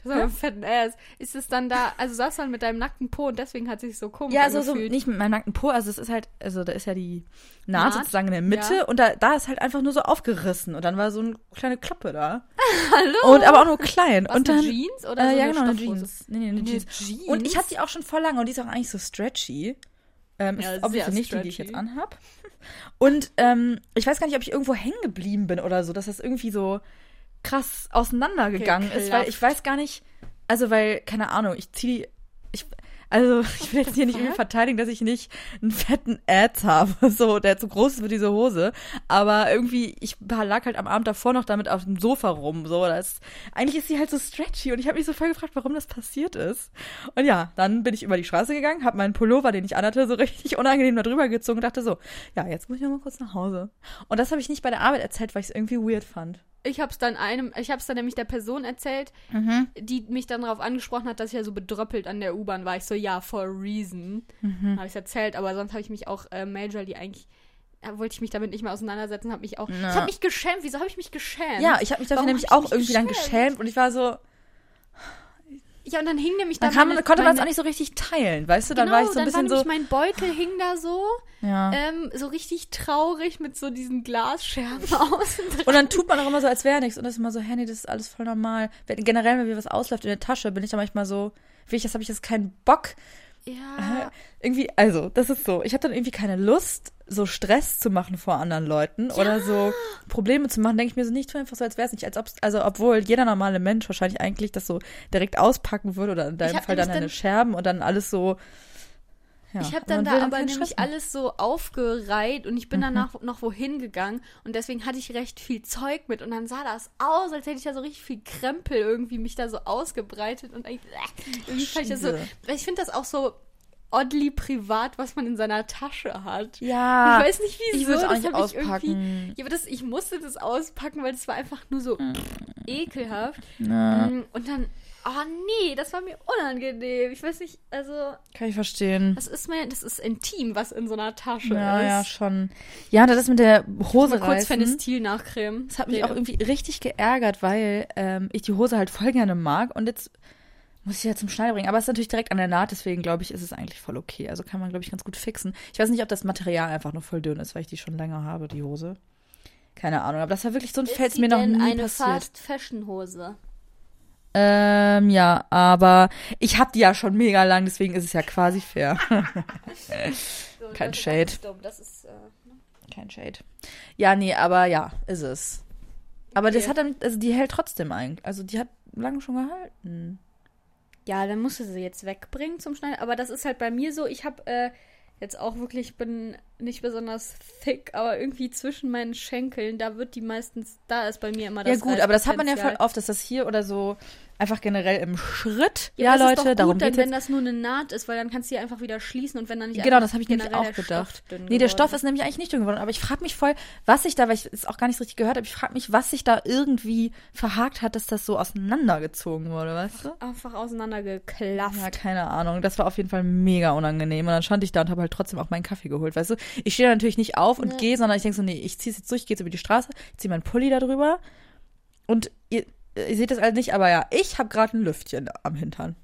Das 0.06 0.14
ist 0.14 0.18
aber 0.18 0.24
ein 0.24 0.30
fetten 0.30 0.64
Ass. 0.64 0.94
Ist 1.18 1.36
es 1.36 1.48
dann 1.48 1.68
da, 1.68 1.94
also 1.98 2.14
saß 2.14 2.36
dann 2.36 2.52
mit 2.52 2.62
deinem 2.62 2.78
nackten 2.78 3.10
Po 3.10 3.28
und 3.30 3.40
deswegen 3.40 3.68
hat 3.68 3.80
sich 3.80 3.98
so 3.98 4.10
komisch 4.10 4.36
Ja, 4.36 4.44
also 4.44 4.62
so 4.62 4.72
angefühlt. 4.72 4.92
nicht 4.92 5.08
mit 5.08 5.18
meinem 5.18 5.32
nackten 5.32 5.54
Po, 5.54 5.70
also 5.70 5.90
es 5.90 5.98
ist 5.98 6.10
halt, 6.10 6.30
also 6.40 6.64
da 6.64 6.74
ist 6.74 6.86
ja 6.86 6.94
die 6.94 7.24
Naht, 7.66 7.86
Naht, 7.86 7.94
sozusagen 7.94 8.28
in 8.28 8.34
der 8.34 8.42
Mitte 8.44 8.76
ja. 8.76 8.86
und 8.86 9.00
da, 9.00 9.16
da 9.16 9.34
ist 9.34 9.48
halt 9.48 9.60
einfach 9.62 9.82
nur 9.82 9.94
so 9.94 10.02
aufgerissen 10.02 10.76
und 10.76 10.86
dann 10.86 10.96
war 10.96 11.10
so 11.10 11.22
eine 11.22 11.34
kleine 11.56 11.78
Klappe 11.78 12.14
da. 12.14 12.46
Hallo? 12.96 13.36
Und 13.36 13.44
aber 13.44 13.62
auch 13.62 13.66
nur 13.66 13.80
klein. 13.80 14.28
Was, 14.30 14.36
und 14.36 14.48
dann, 14.48 14.62
Jeans 14.62 15.06
oder 15.12 15.24
äh, 15.24 15.32
so 15.32 15.38
ja, 15.40 15.48
genau, 15.48 15.62
eine? 15.64 15.76
Jeans. 15.76 16.26
Nee, 16.28 16.38
nee, 16.38 16.50
eine 16.50 16.60
Eine 16.60 16.70
Jeans. 16.70 16.86
Jeans? 16.86 17.24
Und 17.28 17.48
ich 17.48 17.58
hatte 17.58 17.70
die 17.70 17.80
auch 17.80 17.90
schon 17.90 18.04
voll 18.04 18.22
lange 18.22 18.40
und 18.40 18.46
die 18.46 18.52
ist 18.52 18.60
auch 18.60 18.68
eigentlich 18.68 18.92
so 18.92 19.00
stretchy. 19.00 19.76
Ähm, 20.38 20.60
Ja, 20.60 20.74
ist 20.74 20.84
obviously 20.84 21.14
nicht 21.14 21.34
die, 21.34 21.42
die 21.42 21.50
ich 21.50 21.58
jetzt 21.58 21.74
anhab. 21.74 22.20
Und 22.98 23.32
ähm, 23.38 23.80
ich 23.96 24.06
weiß 24.06 24.20
gar 24.20 24.28
nicht, 24.28 24.36
ob 24.36 24.42
ich 24.42 24.52
irgendwo 24.52 24.74
hängen 24.74 24.98
geblieben 25.02 25.48
bin 25.48 25.60
oder 25.60 25.84
so, 25.84 25.94
dass 25.94 26.06
das 26.06 26.20
irgendwie 26.20 26.52
so 26.52 26.80
krass 27.46 27.88
auseinandergegangen 27.92 28.92
ist, 28.92 29.12
weil 29.12 29.30
ich 29.30 29.42
weiß 29.42 29.64
gar 29.64 29.76
nicht, 29.76 30.04
also 30.48 30.70
weil, 30.70 31.02
keine 31.02 31.30
Ahnung, 31.32 31.56
ich 31.58 31.72
ziehe 31.72 32.00
die, 32.00 32.08
ich, 32.52 32.66
also 33.10 33.42
ich 33.60 33.72
will 33.72 33.82
jetzt 33.82 33.96
hier 33.96 34.06
nicht 34.06 34.18
irgendwie 34.18 34.36
verteidigen, 34.36 34.78
dass 34.78 34.88
ich 34.88 35.02
nicht 35.02 35.32
einen 35.62 35.72
fetten 35.72 36.20
Ads 36.28 36.64
habe, 36.64 37.10
so, 37.10 37.40
der 37.40 37.58
zu 37.58 37.68
groß 37.68 37.94
ist 37.94 38.02
für 38.02 38.08
diese 38.08 38.32
Hose, 38.32 38.74
aber 39.08 39.52
irgendwie, 39.52 39.96
ich 40.00 40.18
lag 40.20 40.66
halt 40.66 40.76
am 40.76 40.88
Abend 40.88 41.08
davor 41.08 41.34
noch 41.34 41.46
damit 41.46 41.70
auf 41.70 41.84
dem 41.84 42.00
Sofa 42.00 42.30
rum, 42.30 42.66
so, 42.66 42.86
das, 42.86 43.20
eigentlich 43.54 43.78
ist 43.78 43.88
sie 43.88 44.00
halt 44.00 44.10
so 44.10 44.18
stretchy 44.18 44.72
und 44.72 44.80
ich 44.80 44.88
habe 44.88 44.98
mich 44.98 45.06
so 45.06 45.14
voll 45.14 45.30
gefragt, 45.30 45.56
warum 45.56 45.76
das 45.76 45.86
passiert 45.86 46.36
ist. 46.36 46.72
Und 47.14 47.26
ja, 47.26 47.52
dann 47.56 47.84
bin 47.84 47.94
ich 47.94 48.04
über 48.04 48.18
die 48.18 48.24
Straße 48.24 48.56
gegangen, 48.56 48.84
habe 48.84 48.98
meinen 48.98 49.14
Pullover, 49.14 49.52
den 49.52 49.66
ich 49.66 49.76
anhatte, 49.76 50.08
so 50.08 50.14
richtig 50.16 50.58
unangenehm 50.58 50.96
da 50.96 51.04
drüber 51.04 51.28
gezogen 51.30 51.60
und 51.60 51.64
dachte 51.64 51.84
so, 51.84 51.98
ja, 52.36 52.48
jetzt 52.48 52.70
muss 52.70 52.78
ich 52.78 52.84
noch 52.84 52.90
mal 52.90 53.00
kurz 53.00 53.20
nach 53.20 53.36
Hause. 53.36 53.70
Und 54.08 54.20
das 54.20 54.32
habe 54.32 54.42
ich 54.42 54.50
nicht 54.50 54.64
bei 54.64 54.72
der 54.72 54.82
Arbeit 54.82 55.02
erzählt, 55.02 55.36
weil 55.36 55.42
ich 55.42 55.50
es 55.50 55.56
irgendwie 55.56 55.78
weird 55.78 56.04
fand. 56.04 56.40
Ich 56.66 56.80
hab's 56.82 56.98
dann 56.98 57.16
einem, 57.16 57.54
ich 57.58 57.70
hab's 57.72 57.86
dann 57.86 57.96
nämlich 57.96 58.16
der 58.16 58.26
Person 58.26 58.66
erzählt, 58.66 59.14
Mhm. 59.32 59.68
die 59.80 60.02
mich 60.10 60.26
dann 60.28 60.42
darauf 60.42 60.60
angesprochen 60.60 61.08
hat, 61.08 61.20
dass 61.20 61.28
ich 61.32 61.38
ja 61.38 61.44
so 61.44 61.52
bedröppelt 61.52 62.08
an 62.08 62.20
der 62.20 62.36
U-Bahn 62.36 62.66
war. 62.66 62.76
Ich 62.76 62.84
so, 62.86 62.96
ja, 62.96 63.22
for 63.22 63.42
a 63.44 63.46
reason. 63.46 64.26
Mhm. 64.42 64.78
Habe 64.78 64.88
ich 64.88 64.96
erzählt, 64.96 65.36
aber 65.36 65.54
sonst 65.56 65.72
habe 65.72 65.82
ich 65.82 65.90
mich 65.90 66.08
auch 66.08 66.26
äh, 66.32 66.46
majorly 66.46 66.96
eigentlich 66.96 67.28
äh, 67.82 67.98
wollte 67.98 68.14
ich 68.14 68.22
mich 68.22 68.32
damit 68.32 68.50
nicht 68.52 68.64
mehr 68.64 68.74
auseinandersetzen, 68.74 69.32
habe 69.32 69.42
mich 69.42 69.60
auch. 69.60 69.70
Na. 69.70 69.90
Ich 69.90 69.96
habe 69.96 70.06
mich 70.08 70.20
geschämt. 70.20 70.58
Wieso 70.62 70.80
habe 70.80 70.88
ich 70.88 70.98
mich 70.98 71.12
geschämt? 71.12 71.62
Ja, 71.62 71.78
ich 71.82 71.92
habe 71.92 72.02
mich 72.02 72.10
dafür 72.10 72.18
Warum 72.24 72.26
nämlich 72.28 72.52
auch 72.52 72.72
irgendwie 72.72 72.94
dann 72.94 73.06
geschämt? 73.08 73.26
geschämt 73.32 73.60
und 73.60 73.68
ich 73.68 73.76
war 73.76 73.92
so, 73.92 74.16
Ja, 75.88 76.00
und 76.00 76.06
dann 76.08 76.18
hing 76.18 76.36
nämlich 76.38 76.60
Dann 76.60 76.72
da 76.72 76.76
kann 76.80 76.88
meine- 76.88 76.96
man, 77.00 77.04
konnte 77.04 77.22
man 77.24 77.36
es 77.36 77.40
auch 77.42 77.46
nicht 77.46 77.56
so 77.56 77.62
richtig 77.62 77.94
teilen, 77.96 78.48
weißt 78.48 78.70
du? 78.72 78.74
Dann 78.74 78.88
genau, 78.88 78.98
war 78.98 79.04
ich 79.04 79.10
so 79.12 79.20
ein 79.20 79.32
dann 79.32 79.46
bisschen 79.46 79.60
so. 79.60 79.64
mein 79.68 79.86
Beutel 79.86 80.32
hing 80.34 80.50
da 80.58 80.78
so, 80.78 81.04
ja. 81.42 81.72
ähm, 81.74 82.10
so 82.16 82.26
richtig 82.28 82.70
traurig 82.72 83.40
mit 83.40 83.56
so 83.56 83.70
diesen 83.70 84.04
Glasscherben 84.04 84.84
außen 84.94 85.46
drin. 85.52 85.62
Und 85.66 85.74
dann 85.76 85.90
tut 85.90 86.08
man 86.08 86.20
auch 86.20 86.28
immer 86.28 86.42
so, 86.42 86.48
als 86.48 86.64
wäre 86.64 86.80
nichts. 86.80 86.98
Und 86.98 87.04
das 87.04 87.14
ist 87.14 87.20
immer 87.20 87.32
so, 87.32 87.40
hey, 87.40 87.56
nee, 87.56 87.66
das 87.66 87.78
ist 87.78 87.90
alles 87.90 88.08
voll 88.08 88.26
normal. 88.26 88.70
Generell, 88.88 89.38
wenn 89.38 89.48
mir 89.48 89.58
was 89.58 89.68
ausläuft 89.68 90.06
in 90.06 90.10
der 90.10 90.20
Tasche, 90.20 90.52
bin 90.52 90.64
ich 90.64 90.72
dann 90.72 90.80
manchmal 90.80 91.06
so, 91.06 91.32
wie 91.68 91.76
ich 91.76 91.84
das 91.84 91.94
habe 91.94 92.02
ich 92.02 92.08
jetzt 92.10 92.24
keinen 92.24 92.52
Bock. 92.66 92.96
Ja. 93.48 94.12
Irgendwie, 94.42 94.70
also, 94.76 95.10
das 95.10 95.30
ist 95.30 95.46
so. 95.46 95.64
Ich 95.64 95.74
habe 95.74 95.82
dann 95.82 95.94
irgendwie 95.94 96.12
keine 96.12 96.36
Lust, 96.36 96.94
so 97.08 97.26
Stress 97.26 97.80
zu 97.80 97.90
machen 97.90 98.18
vor 98.18 98.36
anderen 98.36 98.66
Leuten 98.66 99.12
oder 99.12 99.40
so 99.40 99.72
Probleme 100.10 100.48
zu 100.48 100.62
machen. 100.62 100.78
Denke 100.78 100.92
ich 100.92 100.96
mir 100.96 101.06
so 101.06 101.12
nicht, 101.12 101.30
tu 101.30 101.38
einfach 101.38 101.56
so, 101.56 101.64
als 101.64 101.78
wäre 101.78 101.86
es 101.86 101.92
nicht. 101.92 102.06
Als 102.06 102.18
ob's, 102.18 102.36
also, 102.42 102.64
obwohl 102.64 102.98
jeder 103.00 103.26
normale 103.26 103.60
Mensch 103.60 103.88
wahrscheinlich 103.88 104.20
eigentlich 104.20 104.52
das 104.52 104.66
so 104.66 104.80
direkt 105.14 105.38
auspacken 105.38 105.96
würde 105.96 106.14
oder 106.14 106.28
in 106.30 106.38
deinem 106.38 106.62
Fall 106.62 106.76
dann 106.76 106.90
deine 106.90 107.10
Scherben 107.10 107.54
und 107.54 107.66
dann 107.66 107.82
alles 107.82 108.10
so. 108.10 108.38
Ja, 109.56 109.62
ich 109.62 109.74
habe 109.74 109.86
dann 109.88 110.06
da 110.06 110.22
aber 110.24 110.38
nämlich 110.40 110.60
machen. 110.60 110.74
alles 110.78 111.12
so 111.12 111.32
aufgereiht 111.38 112.46
und 112.46 112.58
ich 112.58 112.70
bin 112.70 112.80
Mhm. 112.80 112.84
danach 112.84 113.22
noch 113.22 113.42
wohin 113.42 113.80
gegangen 113.80 114.22
und 114.44 114.54
deswegen 114.56 114.86
hatte 114.86 114.98
ich 114.98 115.14
recht 115.14 115.40
viel 115.40 115.62
Zeug 115.64 116.08
mit 116.08 116.22
und 116.22 116.30
dann 116.32 116.46
sah 116.48 116.64
das 116.64 116.92
aus, 117.00 117.32
als 117.32 117.46
hätte 117.48 117.58
ich 117.58 117.64
da 117.64 117.74
so 117.74 117.80
richtig 117.80 118.04
viel 118.04 118.22
Krempel 118.24 118.78
irgendwie 118.78 119.18
mich 119.18 119.36
da 119.36 119.50
so 119.50 119.58
ausgebreitet 119.66 120.54
und 120.54 120.66
eigentlich, 120.66 120.82
äh, 120.92 121.40
irgendwie 121.48 121.66
fand 121.66 121.86
ich 121.86 121.92
das 121.92 122.02
so, 122.02 122.14
ich 122.54 122.64
finde 122.64 122.82
das 122.82 122.94
auch 122.94 123.06
so 123.06 123.34
oddly 123.92 124.30
privat, 124.32 124.98
was 124.98 125.16
man 125.16 125.26
in 125.26 125.38
seiner 125.38 125.68
Tasche 125.68 126.26
hat. 126.26 126.60
Ja. 126.60 127.20
Ich 127.22 127.28
weiß 127.28 127.40
nicht 127.40 127.60
wieso. 127.72 127.78
ich 127.82 127.88
würd's 127.88 128.04
auch 128.04 128.10
das 128.10 128.22
nicht 128.24 128.34
hab 128.34 128.54
ich 128.54 128.60
auspacken. 128.60 129.34
Ja, 129.38 129.46
das, 129.48 129.66
ich 129.66 129.84
musste 129.84 130.20
das 130.20 130.36
auspacken, 130.38 131.02
weil 131.02 131.14
das 131.14 131.28
war 131.30 131.36
einfach 131.36 131.62
nur 131.70 131.80
so 131.80 131.98
ekelhaft. 132.68 133.40
Ja, 133.60 134.08
Mm, 134.08 134.24
Und 134.34 134.48
dann, 134.48 134.66
oh 135.06 135.24
nee, 135.64 135.76
das 135.76 135.94
war 135.94 136.02
mir 136.02 136.18
unangenehm. 136.40 137.12
Ich 137.12 137.22
weiß 137.22 137.40
nicht, 137.40 137.60
also, 137.70 137.94
kann 138.34 138.50
ich 138.50 138.56
verstehen. 138.56 139.16
das 139.16 139.28
ist 139.28 139.48
mir, 139.48 139.68
das 139.68 139.84
ist 139.84 140.00
intim, 140.00 140.56
was 140.56 140.72
in 140.72 140.88
so 140.88 140.94
einer 140.94 141.16
Tasche 141.16 141.54
Ja, 141.54 141.80
ist. 141.80 141.88
ja, 141.88 142.04
schon. 142.04 142.50
Ja, 142.90 143.06
das 143.06 143.18
ist 143.18 143.30
mit 143.30 143.40
der 143.40 143.66
Hose 143.94 144.18
Mal 144.18 144.26
kurz. 144.26 144.48
Fenestil 144.48 145.00
nachcremen. 145.02 145.68
Das 145.68 145.80
hat 145.80 145.88
mich 145.88 146.04
auch 146.04 146.10
irgendwie 146.10 146.42
richtig 146.44 146.80
geärgert, 146.80 147.42
weil 147.44 147.88
ähm, 147.96 148.30
ich 148.32 148.42
die 148.42 148.54
Hose 148.54 148.78
halt 148.78 148.90
voll 148.90 149.12
gerne 149.12 149.36
mag 149.36 149.76
und 149.76 149.88
jetzt 149.88 150.12
muss 150.84 150.96
ich 150.96 151.02
sie 151.02 151.08
ja 151.08 151.16
zum 151.16 151.30
Schneider 151.30 151.54
bringen. 151.54 151.68
Aber 151.68 151.78
es 151.78 151.86
ist 151.86 151.88
natürlich 151.88 152.08
direkt 152.10 152.32
an 152.32 152.38
der 152.38 152.48
Naht, 152.48 152.72
deswegen 152.72 153.02
glaube 153.02 153.24
ich, 153.24 153.32
ist 153.34 153.42
es 153.42 153.54
eigentlich 153.54 153.82
voll 153.82 153.98
okay. 153.98 154.30
Also 154.30 154.44
kann 154.44 154.60
man, 154.60 154.70
glaube 154.70 154.84
ich, 154.84 154.92
ganz 154.92 155.04
gut 155.04 155.18
fixen. 155.18 155.56
Ich 155.74 155.80
weiß 155.80 155.90
nicht, 155.90 156.02
ob 156.02 156.10
das 156.10 156.24
Material 156.24 156.70
einfach 156.70 156.94
nur 156.94 157.02
voll 157.02 157.22
dünn 157.22 157.40
ist, 157.40 157.56
weil 157.56 157.62
ich 157.62 157.68
die 157.68 157.78
schon 157.78 157.98
länger 157.98 158.24
habe, 158.24 158.48
die 158.48 158.62
Hose. 158.64 158.96
Keine 159.74 160.04
Ahnung, 160.04 160.22
aber 160.22 160.30
das 160.30 160.46
war 160.46 160.54
wirklich 160.54 160.74
so 160.74 160.82
ein 160.82 160.88
Fels 160.88 161.18
mir 161.18 161.28
noch 161.28 161.46
nie 161.46 161.62
eine 161.62 161.84
passiert. 161.84 162.10
Fast 162.10 162.38
Fashion 162.38 162.88
Hose? 162.88 163.36
Ähm, 164.38 165.10
ja, 165.10 165.46
aber 165.50 166.10
ich 166.40 166.58
habe 166.60 166.72
die 166.74 166.80
ja 166.80 166.94
schon 166.94 167.16
mega 167.16 167.44
lang, 167.46 167.64
deswegen 167.66 167.96
ist 167.96 168.04
es 168.04 168.14
ja 168.14 168.22
quasi 168.22 168.60
fair. 168.62 168.98
So, 170.60 170.68
Kein 170.74 170.92
das, 170.92 171.00
Shade. 171.00 171.26
Das 171.26 171.34
ist 171.34 171.46
dumm. 171.46 171.58
Das 171.62 171.80
ist, 171.80 172.06
äh, 172.06 172.94
Kein 172.94 173.10
Shade. 173.10 173.40
Ja, 173.98 174.16
nee, 174.16 174.34
aber 174.34 174.66
ja, 174.66 174.92
ist 175.08 175.22
es. 175.22 175.64
Aber 176.34 176.52
das 176.52 176.64
Okay. 176.64 176.70
hat 176.70 176.78
dann, 176.78 176.96
also 177.02 177.18
die 177.20 177.34
hält 177.34 177.52
trotzdem 177.52 177.92
eigentlich. 177.92 178.26
Also 178.26 178.44
die 178.44 178.60
hat 178.60 178.68
lange 178.94 179.22
schon 179.22 179.36
gehalten. 179.36 180.20
Ja, 181.08 181.28
dann 181.28 181.40
musst 181.40 181.60
du 181.60 181.64
sie 181.66 181.82
jetzt 181.82 182.06
wegbringen 182.06 182.60
zum 182.60 182.76
Schneiden. 182.76 183.00
Aber 183.00 183.16
das 183.16 183.30
ist 183.30 183.46
halt 183.46 183.58
bei 183.60 183.70
mir 183.72 183.94
so, 183.94 184.06
ich 184.06 184.26
habe 184.26 184.46
äh, 184.48 184.72
jetzt 185.20 185.40
auch 185.40 185.56
wirklich, 185.58 185.90
ich 185.90 185.96
bin 185.98 186.36
nicht 186.60 186.82
besonders 186.82 187.36
thick, 187.62 187.92
aber 187.94 188.20
irgendwie 188.20 188.50
zwischen 188.50 188.90
meinen 188.92 189.14
Schenkeln, 189.14 189.78
da 189.78 189.98
wird 189.98 190.16
die 190.16 190.22
meistens, 190.22 190.80
da 190.88 191.08
ist 191.08 191.20
bei 191.20 191.32
mir 191.32 191.48
immer 191.48 191.64
das 191.64 191.80
Ja 191.80 191.84
gut, 191.84 192.00
aber 192.00 192.14
das 192.14 192.28
hat 192.28 192.38
man 192.38 192.48
ja 192.48 192.56
voll 192.56 192.76
oft, 192.80 192.96
dass 192.98 193.08
das 193.08 193.22
hier 193.22 193.48
oder 193.48 193.64
so 193.64 193.98
einfach 194.38 194.60
generell 194.60 195.02
im 195.02 195.18
Schritt. 195.18 195.94
Ja, 195.96 196.16
Ja, 196.16 196.16
Leute, 196.16 196.42
ist 196.42 196.48
doch 196.48 196.56
darum 196.56 196.74
gut, 196.74 196.82
dann, 196.82 196.92
geht's 196.92 196.98
wenn 196.98 197.12
das 197.12 197.30
nur 197.30 197.40
eine 197.40 197.54
Naht 197.54 197.92
ist, 197.92 198.08
weil 198.08 198.18
dann 198.18 198.30
kannst 198.30 198.52
du 198.52 198.56
die 198.56 198.60
einfach 198.60 198.82
wieder 198.82 199.00
schließen 199.00 199.40
und 199.40 199.50
wenn 199.50 199.60
dann 199.60 199.70
nicht 199.70 199.84
Genau, 199.84 200.00
das 200.00 200.14
habe 200.14 200.24
ich 200.24 200.30
nämlich 200.30 200.54
auch 200.54 200.64
der 200.64 200.74
gedacht. 200.74 201.24
Nee, 201.30 201.38
der 201.38 201.48
geworden 201.48 201.70
Stoff 201.70 201.94
ist 201.94 202.04
nämlich 202.04 202.24
eigentlich 202.24 202.38
nicht 202.38 202.52
dünn 202.52 202.62
geworden, 202.62 202.78
aber 202.78 202.92
ich 202.92 203.00
frage 203.00 203.24
mich 203.24 203.36
voll, 203.36 203.56
was 203.86 204.04
sich 204.04 204.16
da, 204.16 204.28
weil 204.28 204.36
ich 204.36 204.50
es 204.52 204.66
auch 204.66 204.78
gar 204.78 204.88
nicht 204.88 204.98
so 204.98 205.04
richtig 205.04 205.16
gehört 205.16 205.38
habe, 205.38 205.46
ich 205.46 205.54
frage 205.54 205.74
mich, 205.74 205.92
was 205.92 206.10
sich 206.10 206.24
da 206.24 206.42
irgendwie 206.44 207.12
verhakt 207.34 207.82
hat, 207.82 207.96
dass 207.96 208.08
das 208.08 208.26
so 208.26 208.38
auseinandergezogen 208.38 209.52
wurde, 209.52 209.74
weißt 209.74 210.06
du? 210.06 210.12
einfach 210.20 210.54
auseinandergeklafft. 210.54 211.82
Ja, 211.82 211.90
keine 211.92 212.28
Ahnung. 212.28 212.62
Das 212.62 212.78
war 212.78 212.88
auf 212.88 212.98
jeden 212.98 213.10
Fall 213.10 213.24
mega 213.24 213.72
unangenehm. 213.72 214.28
Und 214.28 214.34
dann 214.34 214.44
stand 214.44 214.64
ich 214.64 214.72
da 214.72 214.82
und 214.82 214.90
habe 214.90 215.02
halt 215.02 215.12
trotzdem 215.12 215.40
auch 215.40 215.50
meinen 215.50 215.64
Kaffee 215.64 215.90
geholt, 215.90 216.16
weißt 216.16 216.32
du? 216.32 216.36
Ich 216.64 216.74
stehe 216.76 216.88
da 216.90 216.96
natürlich 216.96 217.18
nicht 217.18 217.38
auf 217.38 217.60
und 217.60 217.70
Nee. 217.70 217.78
gehe, 217.78 217.98
sondern 217.98 218.16
ich 218.18 218.24
denke 218.24 218.36
so, 218.36 218.42
nee, 218.44 218.60
ich 218.60 218.78
ziehe 218.80 218.96
jetzt 218.96 219.10
durch, 219.12 219.22
ich 219.22 219.28
gehe 219.28 219.36
jetzt 219.36 219.42
über 219.42 219.50
die 219.50 219.58
Straße, 219.58 219.90
ich 220.12 220.18
ziehe 220.18 220.30
meinen 220.30 220.44
Pulli 220.44 220.70
da 220.70 220.80
drüber 220.80 221.20
und 222.08 222.32
ihr, 222.50 222.66
ihr 222.96 223.16
seht 223.16 223.32
das 223.32 223.42
halt 223.42 223.56
nicht, 223.56 223.74
aber 223.74 223.90
ja, 223.90 224.06
ich 224.12 224.38
habe 224.38 224.50
gerade 224.50 224.78
ein 224.78 224.84
Lüftchen 224.84 225.30
am 225.44 225.56
Hintern. 225.56 225.96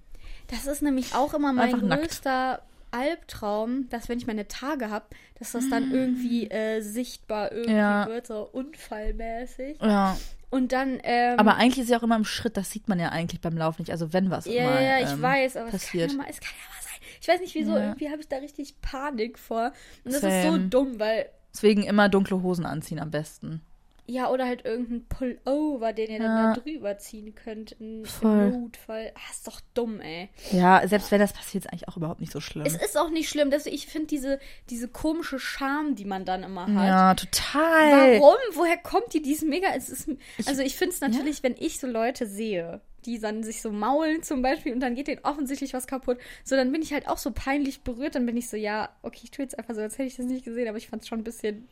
Das 0.47 0.67
ist 0.67 0.81
nämlich 0.81 1.15
auch 1.15 1.33
immer 1.33 1.53
mein 1.53 1.65
Einfach 1.73 1.81
nackt. 1.81 2.03
größter 2.03 2.61
Albtraum, 2.91 3.87
dass 3.89 4.09
wenn 4.09 4.17
ich 4.17 4.27
meine 4.27 4.47
Tage 4.49 4.89
habe, 4.89 5.05
dass 5.39 5.53
das 5.53 5.69
dann 5.69 5.91
irgendwie 5.91 6.49
äh, 6.51 6.81
sichtbar 6.81 7.51
irgendwie 7.51 7.73
Mm. 7.73 7.77
Ja. 7.77 8.07
wird, 8.07 8.27
so 8.27 8.49
unfallmäßig. 8.51 9.77
Ja. 9.81 10.17
Und 10.49 10.73
dann, 10.73 10.99
ähm, 11.03 11.39
Aber 11.39 11.55
eigentlich 11.55 11.83
ist 11.85 11.89
ja 11.89 11.97
auch 11.99 12.03
immer 12.03 12.17
im 12.17 12.25
Schritt, 12.25 12.57
das 12.57 12.69
sieht 12.69 12.89
man 12.89 12.99
ja 12.99 13.09
eigentlich 13.09 13.39
beim 13.39 13.55
Laufen 13.57 13.83
nicht. 13.83 13.91
Also 13.91 14.11
wenn 14.11 14.29
was 14.29 14.45
ja, 14.45 14.65
mal, 14.65 14.83
ja, 14.83 14.99
ich 14.99 15.11
ähm, 15.11 15.21
weiß, 15.21 15.55
aber 15.55 15.69
passiert. 15.71 16.11
Es, 16.11 16.17
kann 16.17 16.19
ja 16.19 16.23
mal, 16.25 16.29
es 16.29 16.39
kann 16.41 16.51
ja 16.51 16.69
mal. 16.75 16.80
Ich 17.21 17.27
weiß 17.27 17.39
nicht 17.39 17.55
wieso, 17.55 17.77
Ja. 17.77 17.83
irgendwie 17.89 18.09
habe 18.09 18.19
ich 18.21 18.27
da 18.27 18.37
richtig 18.37 18.81
Panik 18.81 19.37
vor. 19.39 19.71
Und 20.03 20.13
das 20.13 20.23
ist 20.23 20.41
so 20.43 20.51
Same. 20.53 20.67
dumm, 20.69 20.99
weil, 20.99 21.29
Deswegen 21.53 21.83
immer 21.83 22.09
dunkle 22.09 22.41
Hosen 22.41 22.65
anziehen 22.65 22.99
am 22.99 23.11
besten. 23.11 23.61
ja, 24.07 24.29
oder 24.29 24.45
halt 24.45 24.65
irgendein 24.65 25.05
Pullover, 25.07 25.93
den 25.93 26.09
ihr 26.11 26.17
Ja. 26.17 26.23
dann 26.23 26.53
da 26.55 26.59
drüber 26.61 26.97
ziehen 26.97 27.33
könnt 27.35 27.73
im 27.79 28.03
Notfall. 28.23 29.11
Ah, 29.15 29.31
ist 29.31 29.47
doch 29.47 29.61
dumm, 29.73 30.01
ey. 30.01 30.29
Ja, 30.51 30.85
selbst 30.85 31.11
wenn 31.11 31.19
das 31.19 31.31
passiert, 31.31 31.63
ist 31.65 31.71
eigentlich 31.71 31.87
auch 31.87 31.95
überhaupt 31.97 32.19
nicht 32.19 32.31
so 32.33 32.41
schlimm. 32.41 32.65
Es 32.65 32.75
ist 32.75 32.97
auch 32.97 33.09
nicht 33.09 33.29
schlimm, 33.29 33.51
dass 33.51 33.65
ich 33.67 33.87
finde 33.87 34.07
diese, 34.07 34.39
diese 34.69 34.87
komische 34.89 35.39
Scham, 35.39 35.95
die 35.95 36.03
man 36.05 36.25
dann 36.25 36.43
immer 36.43 36.63
hat. 36.73 36.85
ja, 36.87 37.13
total. 37.15 38.19
Warum? 38.19 38.35
Woher 38.53 38.77
kommt 38.77 39.13
die? 39.13 39.21
Die 39.21 39.31
ist 39.33 39.43
mega. 39.43 39.67
Es 39.75 39.87
ist, 39.89 40.09
also 40.45 40.61
ich 40.61 40.75
finde 40.75 40.93
es 40.95 41.01
natürlich, 41.01 41.43
wenn 41.43 41.55
ich 41.57 41.79
so 41.79 41.87
Leute 41.87 42.25
sehe, 42.25 42.81
die 43.05 43.19
dann 43.19 43.43
sich 43.43 43.61
so 43.61 43.71
maulen 43.71 44.23
zum 44.23 44.41
Beispiel 44.41 44.73
und 44.73 44.79
dann 44.79 44.95
geht 44.95 45.07
denen 45.07 45.21
offensichtlich 45.23 45.73
was 45.73 45.87
kaputt, 45.87 46.17
so 46.43 46.55
dann 46.55 46.71
bin 46.71 46.81
ich 46.81 46.93
halt 46.93 47.07
auch 47.07 47.17
so 47.17 47.31
peinlich 47.31 47.81
berührt. 47.81 48.15
Dann 48.15 48.25
bin 48.25 48.37
ich 48.37 48.49
so, 48.49 48.57
ja, 48.57 48.89
okay, 49.01 49.21
ich 49.23 49.31
tue 49.31 49.43
jetzt 49.43 49.57
einfach 49.57 49.73
so, 49.75 49.81
als 49.81 49.97
hätte 49.97 50.07
ich 50.07 50.15
das 50.17 50.25
nicht 50.25 50.45
gesehen, 50.45 50.67
aber 50.67 50.77
ich 50.77 50.87
fand 50.87 51.01
es 51.01 51.07
schon 51.07 51.19
ein 51.19 51.23
bisschen. 51.23 51.67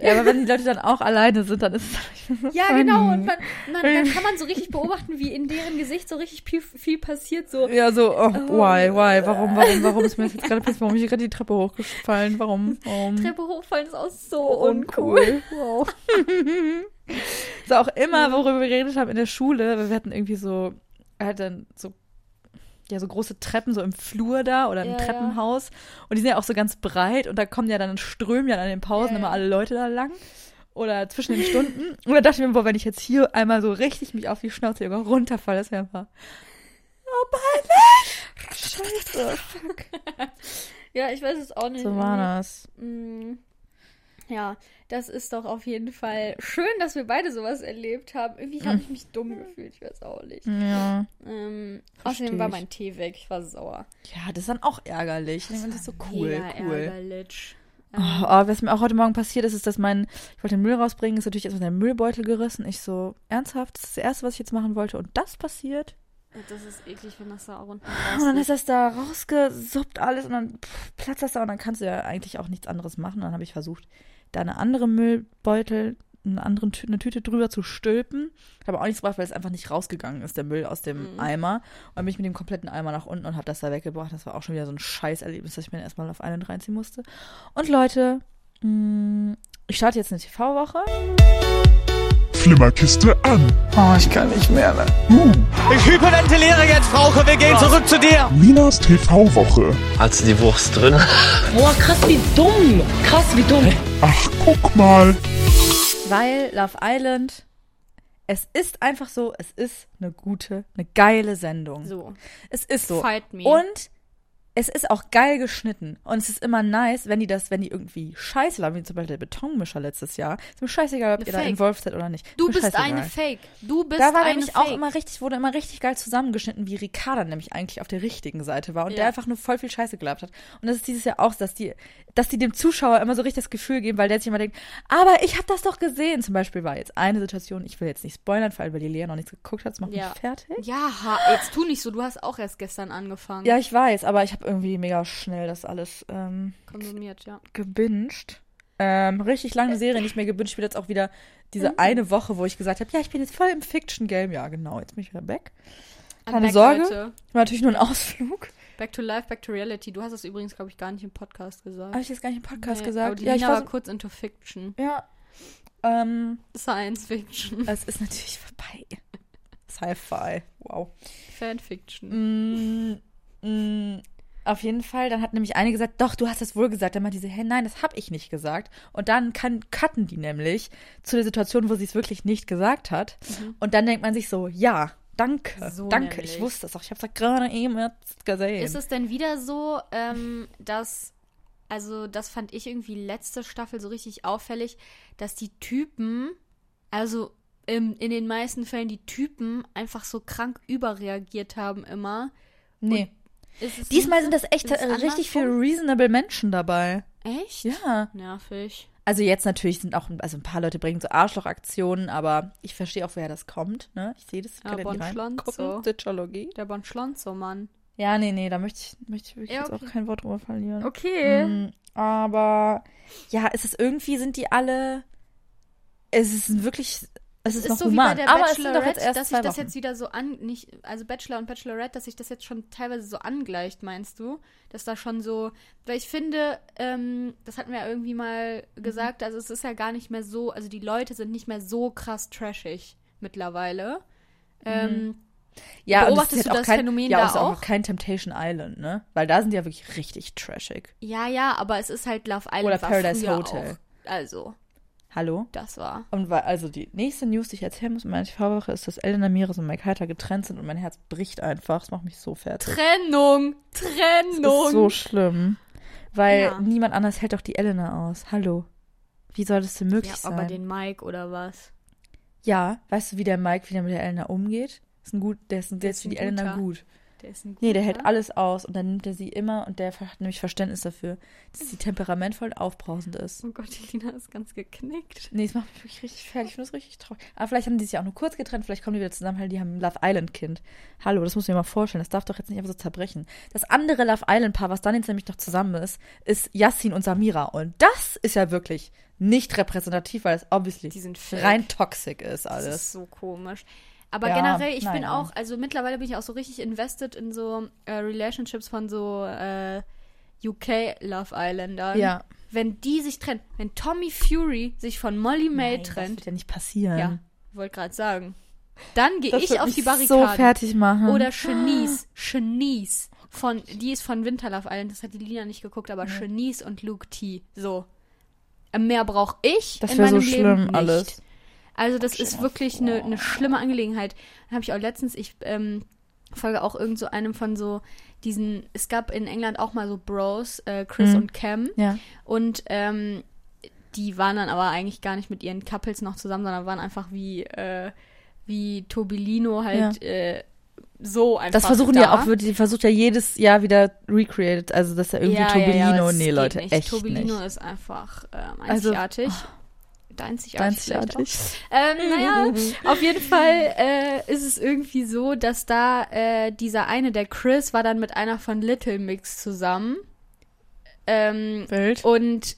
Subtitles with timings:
[0.00, 1.92] Ja, aber wenn die Leute dann auch alleine sind, dann ist es
[2.40, 2.84] so Ja, funny.
[2.84, 3.00] genau.
[3.12, 3.34] Und man,
[3.72, 6.98] man, dann kann man so richtig beobachten, wie in deren Gesicht so richtig viel, viel
[6.98, 7.50] passiert.
[7.50, 8.58] So, Ja, so, oh, Oh.
[8.58, 10.80] why, why, warum, warum, warum ist mir das jetzt gerade passiert?
[10.82, 12.38] Warum bin ich gerade die Treppe hochgefallen?
[12.38, 13.16] Warum, warum?
[13.16, 15.42] Treppe hochfallen ist auch so Oh, uncool.
[15.50, 15.92] Wow.
[17.66, 20.74] so auch immer, worüber wir geredet haben in der Schule, weil wir hatten irgendwie so,
[21.18, 21.92] er hat dann so,
[22.90, 25.04] ja, so große Treppen so im Flur da oder im Ja, ja.
[25.04, 25.70] Treppenhaus.
[26.08, 28.56] Und die sind ja auch so ganz breit und da kommen ja dann strömen ja
[28.56, 29.18] an den Pausen Ja, ja.
[29.18, 30.12] immer alle Leute da lang.
[30.74, 31.96] Oder zwischen den Stunden.
[32.04, 34.40] Und dann dachte ich mir, boah, wenn ich jetzt hier einmal so richtig mich auf
[34.40, 36.06] die Schnauze sogar runterfalle, das wäre einfach.
[37.06, 38.58] Oh, peinlich!
[38.58, 39.36] Scheiße.
[39.36, 39.76] Fuck.
[40.92, 41.82] Ja, ich weiß es auch nicht.
[41.82, 42.68] So war das.
[42.78, 43.32] Mm,
[44.28, 44.56] Ja,
[44.88, 48.38] das ist doch auf jeden Fall schön, dass wir beide sowas erlebt haben.
[48.38, 50.46] Irgendwie habe ich mich dumm gefühlt, ich weiß auch nicht.
[50.46, 51.06] Ja.
[51.24, 53.86] Ähm, außerdem war mein Tee weg, ich war sauer.
[54.14, 55.44] Ja, das ist dann auch ärgerlich.
[55.44, 56.74] Ich denke, das ist so cool, cool.
[56.74, 57.56] ärgerlich.
[57.96, 60.62] Oh, oh, was mir auch heute Morgen passiert ist, ist, dass mein, ich wollte den
[60.62, 62.66] Müll rausbringen, ist natürlich erstmal der Müllbeutel gerissen.
[62.66, 64.98] Ich so, ernsthaft, das ist das Erste, was ich jetzt machen wollte.
[64.98, 65.94] Und das passiert.
[66.34, 70.26] Und das ist eklig, wenn das da unten Und dann ist das da rausgesuppt alles
[70.26, 72.98] und dann pff, platzt das da und dann kannst du ja eigentlich auch nichts anderes
[72.98, 73.22] machen.
[73.22, 73.88] Dann habe ich versucht,
[74.36, 78.30] da eine andere Müllbeutel, eine andere Tü eine Tüte drüber zu stülpen.
[78.66, 81.20] Habe auch nichts gebracht, weil es einfach nicht rausgegangen ist, der Müll aus dem Mhm.
[81.20, 81.54] Eimer.
[81.88, 84.12] Und dann bin ich mit dem kompletten Eimer nach unten und habe das da weggebracht.
[84.12, 86.74] Das war auch schon wieder so ein Scheißerlebnis, dass ich mir erstmal auf einen reinziehen
[86.74, 87.02] musste.
[87.54, 88.20] Und Leute,
[88.62, 89.36] mh,
[89.68, 90.78] ich starte jetzt eine TV-Woche.
[92.46, 93.44] Flimmerkiste an.
[93.76, 94.72] Oh, ich kann nicht mehr.
[94.72, 94.86] Ne?
[95.10, 95.32] Uh,
[95.74, 97.26] Ich hyperventiliere jetzt, Frauke.
[97.26, 98.30] Wir gehen zurück zu dir.
[98.36, 99.74] Minas TV-Woche.
[99.98, 100.94] Hast du die Wurst drin?
[101.56, 102.82] Boah, krass, wie dumm.
[103.04, 103.72] Krass, wie dumm.
[104.00, 105.16] Ach, guck mal.
[106.08, 107.44] Weil Love Island,
[108.28, 111.84] es ist einfach so, es ist eine gute, eine geile Sendung.
[111.84, 112.14] So.
[112.48, 113.00] Es ist so.
[113.00, 113.42] Fight me.
[113.42, 113.90] Und
[114.58, 115.98] es ist auch geil geschnitten.
[116.02, 118.96] Und es ist immer nice, wenn die das, wenn die irgendwie scheiße laden, wie zum
[118.96, 120.38] Beispiel der Betonmischer letztes Jahr.
[120.54, 121.50] Ist mir scheißegal, ob Eine ihr da Fake.
[121.50, 122.26] involved seid oder nicht.
[122.38, 122.84] Du bist scheißegal.
[122.84, 123.38] eine Fake.
[123.62, 124.56] Du bist Da war eine nämlich Fake.
[124.66, 128.42] auch immer richtig, wurde immer richtig geil zusammengeschnitten, wie Ricarda nämlich eigentlich auf der richtigen
[128.44, 128.96] Seite war und Ja.
[128.96, 130.30] der einfach nur voll viel Scheiße gelabt hat.
[130.62, 131.74] Und das ist dieses Jahr auch, so, dass die,
[132.14, 134.56] dass die dem Zuschauer immer so richtig das Gefühl geben, weil der sich immer denkt,
[134.88, 136.22] aber ich habe das doch gesehen.
[136.22, 138.88] Zum Beispiel war jetzt eine Situation, ich will jetzt nicht spoilern, vor allem weil die
[138.88, 140.08] Lea noch nichts geguckt hat, das macht Ja.
[140.08, 140.46] mich fertig.
[140.62, 140.88] Ja,
[141.32, 141.90] jetzt tu nicht so.
[141.90, 143.44] Du hast auch erst gestern angefangen.
[143.44, 147.40] Ja, ich weiß, aber ich habe irgendwie mega schnell das alles ähm, Konsumiert, ja.
[147.52, 148.40] gebinged.
[148.78, 150.50] Ähm, richtig lange Serie nicht mehr gebinged.
[150.50, 151.10] Ich bin jetzt auch wieder
[151.54, 151.74] diese Mhm.
[151.78, 154.32] eine Woche, wo ich gesagt habe, ja, ich bin jetzt voll im Fiction-Game.
[154.32, 155.52] Ja, genau, jetzt bin ich wieder back.
[156.24, 156.82] Keine Back, Sorge.
[156.82, 157.12] Leute.
[157.32, 158.48] War natürlich nur ein Ausflug.
[158.78, 159.92] Back to life, back to reality.
[159.92, 161.92] Du hast es übrigens, glaube ich, gar nicht im Podcast gesagt.
[161.94, 163.06] Habe ich jetzt gar nicht im Podcast Nee, gesagt?
[163.06, 164.74] Aber die ja, ich Lina war so, kurz into Fiction.
[164.78, 165.08] ja.
[165.82, 167.66] Ähm, Science Fiction.
[167.68, 168.84] es ist natürlich vorbei.
[169.70, 170.42] Sci-Fi.
[170.60, 170.88] Wow.
[171.38, 173.00] Fanfiction.
[173.42, 174.02] Mm, mm,
[174.46, 176.94] auf jeden Fall, dann hat nämlich eine gesagt, doch, du hast das wohl gesagt.
[176.94, 178.70] Dann meinte sie, hey, nein, das habe ich nicht gesagt.
[178.92, 180.70] Und dann kann, cutten die nämlich
[181.02, 183.18] zu der Situation, wo sie es wirklich nicht gesagt hat.
[183.60, 185.70] Und dann denkt man sich so, ja, danke, Mhm.
[185.70, 186.34] So danke, nämlich.
[186.34, 186.82] ich wusste es auch.
[186.82, 188.62] Ich habe es gerade eben jetzt gesehen.
[188.62, 191.12] Ist es denn wieder so, ähm, dass,
[191.68, 194.76] also das fand ich irgendwie letzte Staffel so richtig auffällig,
[195.16, 196.30] dass die Typen,
[196.90, 197.32] also
[197.66, 202.30] im, in den meisten Fällen die Typen einfach so krank überreagiert haben immer.
[202.80, 203.10] nee.
[203.60, 207.04] Ist es Diesmal sind das echt Ist äh, richtig viele reasonable Menschen dabei.
[207.24, 207.64] Echt?
[207.64, 208.08] Ja.
[208.12, 208.88] Nervig.
[209.04, 213.06] Also jetzt natürlich sind auch, also ein paar Leute bringen so Arschlochaktionen, aber ich verstehe
[213.06, 214.14] auch, woher das kommt, ne?
[214.18, 215.54] Ich sehe das, Ja, nicht Bon reingucken.
[215.54, 215.80] Schlonzo.
[215.82, 216.50] Ditchologie.
[216.56, 217.68] Der Bon Schlonzo, Mann.
[217.96, 219.86] Ja, nee, nee, da möchte ich, möchte ich wirklich Ja, jetzt okay.
[219.86, 220.84] auch kein Wort drüber verlieren.
[220.84, 221.46] Okay.
[221.46, 222.82] Mm, aber
[223.30, 225.04] ja, es ist irgendwie, sind die alle,
[226.10, 227.06] es ist wirklich,
[227.48, 228.18] es ist, ist noch so human.
[228.20, 230.68] aber es sind doch Bachelorette, jetzt erst dass sich das jetzt wieder so an, nicht,
[230.82, 234.40] also Bachelor und Bachelorette, dass sich das jetzt schon teilweise so angleicht, meinst du?
[234.70, 235.52] Dass da schon so,
[235.86, 238.82] weil ich finde, ähm, das hatten wir ja irgendwie mal Mhm.
[238.82, 241.60] gesagt, also es ist ja gar nicht mehr so, also die Leute sind nicht mehr
[241.60, 244.00] so krass trashig mittlerweile.
[244.64, 245.22] Ähm,
[245.84, 247.52] ja, und es beobachtest ist halt du auch das kein, Phänomen ja, da ist auch
[247.52, 247.60] auch?
[247.60, 249.04] kein Temptation Island, ne?
[249.14, 250.94] Weil da sind die ja wirklich richtig trashig.
[251.00, 253.78] ja, ja, aber es ist halt Love Island Oder Paradise Hotel.
[254.04, 254.10] Auch.
[254.10, 254.54] Also,
[255.16, 255.46] Hallo?
[255.52, 256.04] das war.
[256.10, 258.98] Und weil, also die nächste News, die ich erzählen muss in meiner TV-Woche, ist, dass
[258.98, 261.80] Elena Miras und Mike Heiter getrennt sind und mein Herz bricht einfach.
[261.80, 262.74] Das macht mich so fertig.
[262.74, 263.56] Trennung!
[263.72, 264.66] Das Trennung!
[264.66, 265.56] ist so schlimm.
[266.12, 266.60] Weil Ja.
[266.60, 268.30] niemand anders hält doch die Elena aus.
[268.30, 268.64] Hallo.
[269.34, 270.32] Wie soll das denn möglich ja, sein?
[270.34, 271.72] aber den Mike oder was?
[272.42, 274.80] ja, weißt du, wie der Mike wieder mit der Elena umgeht?
[275.04, 276.62] Ist ein gut, der ist, der ist für die ein Elena guter.
[276.62, 276.84] gut.
[277.22, 278.08] Der ist ein Nee, der hält guter.
[278.08, 281.16] alles aus und dann nimmt er sie immer und der hat nämlich Verständnis dafür,
[281.58, 283.42] dass sie temperamentvoll und aufbrausend ist.
[283.42, 285.28] Oh Gott, die Lina ist ganz geknickt.
[285.32, 286.50] Nee, das macht mich wirklich richtig fertig.
[286.50, 287.22] Ich finde das richtig traurig.
[287.34, 289.40] Aber vielleicht haben die sich ja auch nur kurz getrennt, vielleicht kommen die wieder zusammen,
[289.40, 290.60] weil die haben ein Love Island Kind.
[291.04, 292.00] Hallo, das muss ich mir mal vorstellen.
[292.00, 293.26] Das darf doch jetzt nicht einfach so zerbrechen.
[293.52, 297.02] Das andere Love Island Paar, was dann jetzt nämlich noch zusammen ist, ist Yassin und
[297.02, 297.44] Samira.
[297.44, 301.42] Und das ist ja wirklich nicht repräsentativ, weil es obviously Die sind fake.
[301.42, 302.74] rein toxic ist Das alles.
[302.74, 303.64] ist so komisch.
[304.16, 305.18] Aber Ja, generell, ich bin naja.
[305.20, 309.24] auch, also mittlerweile bin ich auch so richtig invested in so äh, Relationships von so
[309.26, 309.82] äh,
[310.44, 311.98] UK Love Islandern.
[311.98, 312.24] Ja.
[312.50, 316.26] Wenn die sich trennen, wenn Tommy Fury sich von Molly May Nein, Das trennt, wird
[316.26, 316.98] ja nicht passieren.
[316.98, 317.18] ja,
[317.52, 318.34] wollte gerade sagen,
[318.94, 320.28] dann gehe Das ich auf die Barrikaden.
[320.28, 321.08] so fertig machen.
[321.08, 325.60] Oder Shanice, Shanice von, die ist von Winter Love Island, das hat die Lina nicht
[325.62, 327.42] geguckt, aber Shanice und Luke T.
[327.54, 327.84] So.
[328.78, 330.74] Mehr brauche ich das in wäre so schlimm nicht.
[330.74, 331.22] alles.
[331.76, 334.14] Also das ist wirklich eine, eine schlimme Angelegenheit.
[334.48, 335.82] Dann habe ich auch letztens, ich ähm,
[336.32, 337.82] folge auch irgend so einem von so
[338.24, 341.16] diesen, es gab in England auch mal so Bros, äh, Chris Mhm.
[341.16, 341.68] und Cam.
[341.76, 341.98] Ja.
[342.24, 343.22] Und ähm,
[343.94, 347.08] die waren dann aber eigentlich gar nicht mit ihren Couples noch zusammen, sondern waren einfach
[347.12, 347.90] wie, äh,
[348.46, 350.42] wie Tobilino halt äh,
[350.98, 351.52] so einfach.
[351.52, 352.00] Das versuchen da.
[352.00, 355.48] ja auch, wird- die versucht ja jedes Jahr wieder recreated, also dass er irgendwie ja,
[355.48, 356.72] Tobolino, ja, ja, nee Leute, nicht.
[356.72, 357.46] echt Tobilino nicht.
[357.46, 359.28] ist einfach ähm, Also, einzigartig.
[360.20, 360.94] Einzigartig.
[360.94, 361.38] Einzigartig.
[361.70, 362.52] Ähm, naja,
[362.84, 367.72] auf jeden Fall äh, ist es irgendwie so, dass da äh, dieser eine, der Chris,
[367.72, 369.96] war dann mit einer von Little Mix zusammen.
[371.08, 372.04] Ähm, Wild.
[372.04, 372.56] und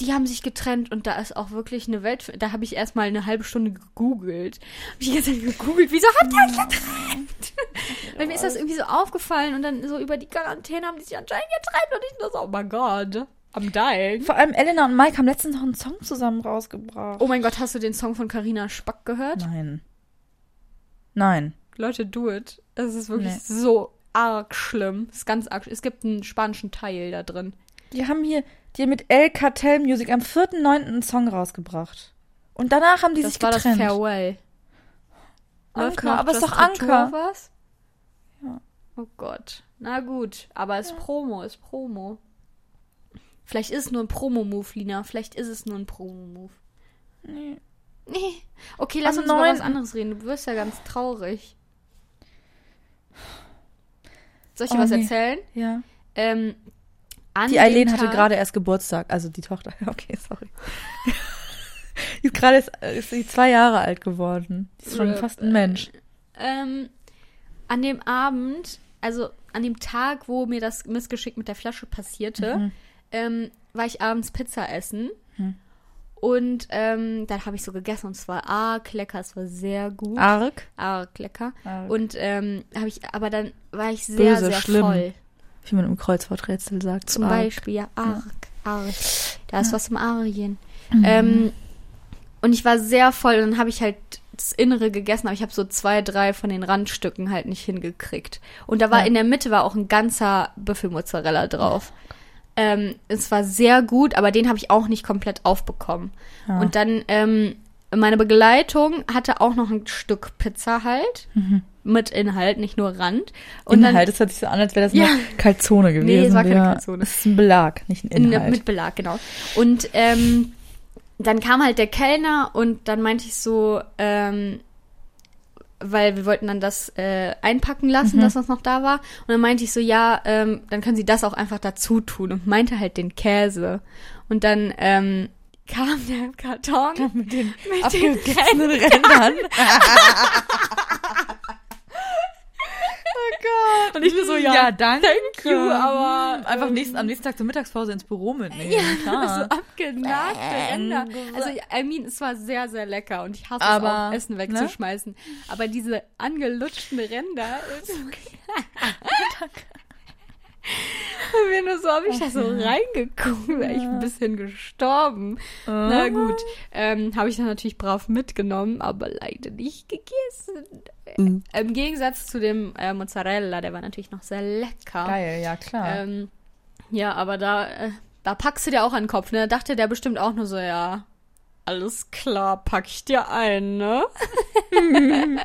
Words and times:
die 0.00 0.12
haben 0.12 0.26
sich 0.26 0.42
getrennt 0.42 0.92
und 0.92 1.06
da 1.06 1.18
ist 1.18 1.36
auch 1.36 1.50
wirklich 1.50 1.88
eine 1.88 2.02
Welt. 2.02 2.32
Da 2.38 2.52
habe 2.52 2.64
ich 2.64 2.76
erstmal 2.76 3.08
eine 3.08 3.24
halbe 3.24 3.44
Stunde 3.44 3.72
gegoogelt. 3.72 4.60
Hab 4.92 5.00
ich 5.00 5.08
die 5.08 5.14
ganze 5.14 5.32
Zeit 5.32 5.42
gegoogelt, 5.42 5.90
wieso 5.90 6.06
habt 6.20 6.32
ihr 6.32 6.38
euch 6.38 6.68
getrennt? 6.68 7.52
Weil 8.16 8.26
mir 8.26 8.34
ist 8.34 8.44
das 8.44 8.56
irgendwie 8.56 8.76
so 8.76 8.82
aufgefallen 8.82 9.54
und 9.54 9.62
dann 9.62 9.86
so 9.88 9.98
über 9.98 10.16
die 10.16 10.26
Quarantäne 10.26 10.86
haben 10.86 10.98
die 10.98 11.04
sich 11.04 11.16
anscheinend 11.16 11.46
getrennt 11.62 11.92
und 11.92 12.00
ich 12.10 12.18
nur 12.20 12.30
so, 12.30 12.42
oh 12.42 12.48
mein 12.48 12.68
Gott. 12.68 13.26
Am 13.56 13.72
Dying. 13.72 14.22
Vor 14.22 14.36
allem 14.36 14.52
Elena 14.52 14.84
und 14.84 14.96
Mike 14.96 15.18
haben 15.18 15.26
letztens 15.26 15.56
noch 15.56 15.62
einen 15.62 15.74
Song 15.74 15.94
zusammen 16.02 16.40
rausgebracht. 16.40 17.20
Oh 17.20 17.26
mein 17.26 17.42
Gott, 17.42 17.58
hast 17.58 17.74
du 17.74 17.78
den 17.78 17.94
Song 17.94 18.14
von 18.14 18.28
Carina 18.28 18.68
Spack 18.68 19.04
gehört? 19.04 19.40
Nein. 19.40 19.80
Nein. 21.14 21.54
Leute, 21.76 22.06
do 22.06 22.30
it. 22.30 22.62
Es 22.74 22.94
ist 22.94 23.08
wirklich 23.08 23.32
Nee. 23.32 23.40
so 23.62 23.92
arg 24.12 24.54
schlimm. 24.54 25.08
Es 25.10 25.18
ist 25.18 25.26
ganz 25.26 25.46
arg. 25.48 25.66
Es 25.66 25.82
gibt 25.82 26.04
einen 26.04 26.22
spanischen 26.22 26.70
Teil 26.70 27.10
da 27.10 27.22
drin. 27.22 27.54
Die 27.92 28.06
haben 28.06 28.24
hier, 28.24 28.44
die 28.76 28.86
mit 28.86 29.04
El 29.08 29.30
Cartel 29.30 29.80
Music 29.80 30.10
am 30.10 30.20
4.9. 30.20 30.66
einen 30.86 31.02
Song 31.02 31.28
rausgebracht. 31.28 32.12
Und 32.54 32.72
danach 32.72 33.02
haben 33.02 33.14
die 33.14 33.22
das 33.22 33.34
sich 33.34 33.42
war 33.42 33.52
getrennt. 33.52 33.80
das 33.80 33.88
Farewell. 33.88 34.38
Läuft 35.74 35.98
Anker, 35.98 36.06
noch 36.06 36.18
aber 36.18 36.32
ist 36.32 36.42
das 36.42 36.50
doch 36.50 36.58
Anker. 36.58 37.12
Was? 37.12 37.50
Ja. 38.42 38.60
Oh 38.96 39.06
Gott. 39.18 39.62
Na 39.78 40.00
gut, 40.00 40.48
aber 40.54 40.78
es 40.78 40.86
ist 40.90 40.96
Promo, 40.96 41.42
ist 41.42 41.58
Promo. 41.60 42.16
Vielleicht 43.46 43.70
ist 43.70 43.86
es 43.86 43.92
nur 43.92 44.02
ein 44.02 44.08
Promo-Move, 44.08 44.66
Lina. 44.74 45.02
Vielleicht 45.04 45.34
ist 45.36 45.48
es 45.48 45.64
nur 45.66 45.78
ein 45.78 45.86
Promo-Move. 45.86 46.52
Nee. 47.22 47.56
Nee. 48.08 48.42
Okay, 48.78 49.00
lass 49.00 49.16
Am 49.16 49.24
uns 49.24 49.32
über 49.32 49.40
was 49.40 49.58
9.. 49.58 49.66
anderes 49.66 49.94
reden. 49.94 50.10
Du 50.18 50.22
wirst 50.24 50.46
ja 50.46 50.54
ganz 50.54 50.82
traurig. 50.84 51.56
Soll 54.54 54.66
ich 54.66 54.72
Oh, 54.72 54.76
dir 54.76 54.82
was 54.82 54.90
nee. 54.90 55.02
erzählen? 55.02 55.38
Ja. 55.54 55.82
Ähm, 56.14 56.54
Die 57.50 57.60
Eileen 57.60 57.92
hatte 57.92 58.08
gerade 58.08 58.34
erst 58.34 58.52
Geburtstag, 58.52 59.06
also 59.12 59.28
die 59.28 59.40
Tochter. 59.42 59.72
Okay, 59.86 60.16
sorry. 60.28 60.48
die 62.22 62.26
ist 62.28 62.34
gerade 62.34 62.56
ist, 62.58 62.70
ist 62.82 63.10
sie 63.10 63.26
zwei 63.26 63.50
Jahre 63.50 63.78
alt 63.80 64.00
geworden. 64.00 64.70
Die 64.80 64.86
ist 64.86 64.96
schon 64.96 65.10
Rip. 65.10 65.18
fast 65.18 65.40
ein 65.40 65.52
Mensch. 65.52 65.90
Ähm, 66.38 66.88
an 67.68 67.82
dem 67.82 68.00
Abend, 68.02 68.78
also 69.00 69.28
an 69.52 69.62
dem 69.62 69.78
Tag, 69.78 70.28
wo 70.28 70.46
mir 70.46 70.60
das 70.60 70.86
Missgeschick 70.86 71.36
mit 71.36 71.48
der 71.48 71.54
Flasche 71.54 71.86
passierte, 71.86 72.56
Mhm. 72.58 72.72
Ähm, 73.12 73.50
war 73.72 73.86
ich 73.86 74.00
abends 74.00 74.30
Pizza 74.30 74.68
essen. 74.72 75.10
Mhm. 75.36 75.54
Und 76.18 76.66
ähm, 76.70 77.26
dann 77.26 77.44
habe 77.44 77.56
ich 77.56 77.62
so 77.62 77.72
gegessen 77.72 78.06
und 78.06 78.16
es 78.16 78.26
war 78.26 78.48
arg 78.48 78.92
lecker, 78.94 79.20
es 79.20 79.36
war 79.36 79.46
sehr 79.46 79.90
gut. 79.90 80.18
Arg. 80.18 80.66
Arg 80.76 81.18
lecker. 81.18 81.52
Arg. 81.64 81.90
Und 81.90 82.14
ähm, 82.16 82.64
habe 82.74 82.88
ich, 82.88 83.00
aber 83.12 83.28
dann 83.28 83.52
war 83.70 83.90
ich 83.92 84.06
sehr, 84.06 84.34
Böse, 84.34 84.46
sehr 84.46 84.60
schlimm. 84.60 84.80
voll. 84.86 85.14
Wie 85.66 85.74
man 85.76 85.84
im 85.84 85.96
Kreuzworträtsel 85.96 86.80
sagt. 86.80 87.10
Zum 87.10 87.24
arg. 87.24 87.32
Beispiel, 87.32 87.74
ja, 87.74 87.88
arg, 87.96 88.22
arg. 88.64 88.94
Da 89.48 89.60
ist 89.60 89.72
was 89.72 89.88
im 89.88 89.96
Arien. 89.98 90.58
Mhm. 90.90 91.02
Ähm, 91.04 91.52
und 92.40 92.52
ich 92.54 92.64
war 92.64 92.78
sehr 92.78 93.12
voll 93.12 93.34
und 93.36 93.50
dann 93.50 93.58
habe 93.58 93.68
ich 93.68 93.82
halt 93.82 93.96
das 94.32 94.52
Innere 94.52 94.90
gegessen, 94.90 95.26
aber 95.26 95.34
ich 95.34 95.42
habe 95.42 95.52
so 95.52 95.64
zwei, 95.64 96.02
drei 96.02 96.32
von 96.32 96.50
den 96.50 96.62
Randstücken 96.62 97.30
halt 97.30 97.46
nicht 97.46 97.64
hingekriegt. 97.64 98.40
Und 98.66 98.80
da 98.82 98.90
war 98.90 99.00
Ja. 99.00 99.06
in 99.06 99.14
der 99.14 99.24
Mitte 99.24 99.50
war 99.50 99.64
auch 99.64 99.74
ein 99.74 99.88
ganzer 99.88 100.50
Büffelmozzarella 100.56 101.46
drauf. 101.46 101.92
Ähm, 102.56 102.94
es 103.08 103.30
war 103.30 103.44
sehr 103.44 103.82
gut, 103.82 104.16
aber 104.16 104.30
den 104.30 104.48
habe 104.48 104.56
ich 104.58 104.70
auch 104.70 104.88
nicht 104.88 105.02
komplett 105.04 105.40
aufbekommen. 105.44 106.10
Ja. 106.48 106.60
Und 106.60 106.74
dann 106.74 107.02
ähm, 107.08 107.56
meine 107.94 108.16
Begleitung 108.16 109.04
hatte 109.12 109.40
auch 109.40 109.54
noch 109.54 109.70
ein 109.70 109.86
Stück 109.86 110.32
Pizza 110.38 110.82
halt 110.84 111.28
mit 111.84 112.10
Inhalt, 112.10 112.58
nicht 112.58 112.76
nur 112.76 112.98
Rand. 112.98 113.32
Und 113.64 113.80
dann- 113.82 113.90
Inhalt, 113.92 114.08
das 114.08 114.18
hört 114.18 114.30
sich 114.30 114.40
so 114.40 114.46
an, 114.46 114.58
als 114.58 114.74
wäre 114.74 114.86
das 114.86 114.92
Ja. 114.92 115.04
eine 115.04 115.18
Kalzone 115.36 115.92
gewesen. 115.92 116.28
es 116.28 116.34
war 116.34 116.42
keine 116.42 116.54
ja. 116.56 116.72
Calzone. 116.72 116.98
Das 116.98 117.10
ist 117.16 117.26
ein 117.26 117.36
Belag, 117.36 117.88
nicht 117.88 118.04
ein 118.04 118.08
In, 118.08 118.32
Inhalt. 118.32 118.50
mit 118.50 118.64
Belag, 118.64 118.96
genau. 118.96 119.18
Und 119.54 119.88
ähm, 119.92 120.52
dann 121.18 121.40
kam 121.40 121.62
halt 121.62 121.78
der 121.78 121.86
Kellner 121.86 122.50
und 122.54 122.88
dann 122.88 123.02
meinte 123.02 123.24
ich 123.26 123.34
so, 123.36 123.80
ähm, 123.98 124.60
weil 125.80 126.16
wir 126.16 126.24
wollten 126.24 126.46
dann 126.46 126.60
das 126.60 126.90
äh, 126.96 127.34
einpacken 127.42 127.88
lassen, 127.88 128.20
dass 128.20 128.34
das 128.34 128.48
noch 128.48 128.62
da 128.62 128.82
war. 128.82 129.00
Und 129.26 129.28
dann 129.28 129.40
meinte 129.40 129.64
ich 129.64 129.72
so, 129.72 129.80
ja, 129.80 130.20
ähm, 130.24 130.62
dann 130.70 130.80
können 130.80 130.96
Sie 130.96 131.04
das 131.04 131.24
auch 131.24 131.34
einfach 131.34 131.58
dazu 131.58 132.00
tun 132.00 132.32
und 132.32 132.46
meinte 132.46 132.78
halt 132.78 132.96
den 132.96 133.14
Käse. 133.14 133.80
Und 134.28 134.44
dann 134.44 134.72
ähm, 134.78 135.28
kam 135.66 136.00
der 136.08 136.30
Karton 136.36 137.10
mit 137.14 137.32
den 137.32 137.54
mit 137.68 137.92
den 137.92 138.12
abgegessenen 138.12 138.70
Rändern. 138.70 139.34
Und 143.94 144.04
ich 144.04 144.14
nur 144.14 144.26
so, 144.26 144.36
ja, 144.36 144.54
ja 144.54 144.70
danke. 144.70 145.06
thank 145.06 145.44
you, 145.44 145.58
aber, 145.58 146.46
Einfach 146.46 146.70
nächsten, 146.70 146.96
am 146.96 147.06
nächsten 147.06 147.24
Tag 147.24 147.36
zur 147.36 147.46
Mittagspause 147.46 147.92
ins 147.92 148.04
Büro 148.04 148.34
mitnehmen. 148.34 148.70
Ja, 148.70 148.80
klar. 149.02 149.48
so 149.50 149.56
abgenagte 149.56 150.72
Ränder. 150.72 151.06
Also, 151.34 151.50
I 151.50 151.82
mean, 151.82 152.04
es 152.06 152.20
war 152.20 152.36
sehr, 152.36 152.68
sehr 152.68 152.86
lecker 152.86 153.24
und 153.24 153.36
ich 153.36 153.48
hasse 153.48 153.64
es 153.64 153.70
Aber, 153.70 154.08
auch, 154.08 154.12
Essen 154.12 154.38
wegzuschmeißen. 154.38 155.16
Aber 155.48 155.68
diese 155.68 156.02
angelutschten 156.18 156.98
Ränder. 156.98 157.60
Und 161.32 161.50
mir 161.50 161.62
nur 161.62 161.78
so 161.80 161.88
habe 161.88 162.06
ich 162.08 162.18
da 162.18 162.30
so 162.30 162.40
reingeguckt, 162.40 163.48
wäre 163.48 163.72
ich 163.72 163.82
ein 163.82 163.98
bisschen 163.98 164.36
gestorben. 164.36 165.38
Na 165.66 166.08
gut, 166.08 166.36
ähm, 166.72 167.14
habe 167.16 167.28
ich 167.28 167.36
dann 167.36 167.46
natürlich 167.46 167.78
brav 167.78 168.08
mitgenommen, 168.08 168.80
aber 168.80 169.08
leider 169.08 169.50
nicht 169.50 169.88
gegessen. 169.88 170.84
Mhm. 171.16 171.42
Im 171.52 171.72
Gegensatz 171.72 172.26
zu 172.26 172.40
dem 172.40 172.74
äh, 172.76 172.92
Mozzarella, 172.94 173.60
der 173.60 173.72
war 173.72 173.80
natürlich 173.80 174.10
noch 174.10 174.22
sehr 174.22 174.42
lecker. 174.42 175.06
Geil, 175.06 175.42
ja 175.42 175.56
klar. 175.56 176.00
Ähm, 176.00 176.28
ja, 176.90 177.12
aber 177.12 177.38
da, 177.38 177.66
äh, 177.66 177.90
da 178.22 178.34
packst 178.34 178.66
du 178.66 178.70
dir 178.70 178.84
auch 178.84 178.92
an 178.92 179.04
den 179.04 179.08
Kopf, 179.08 179.32
ne? 179.32 179.40
Da 179.40 179.46
dachte 179.46 179.76
der 179.76 179.88
bestimmt 179.88 180.18
auch 180.18 180.32
nur 180.32 180.46
so, 180.46 180.58
ja, 180.58 181.04
alles 181.66 182.10
klar, 182.10 182.64
pack 182.64 182.86
ich 182.86 183.04
dir 183.04 183.28
ein, 183.28 183.76
ne? 183.76 184.04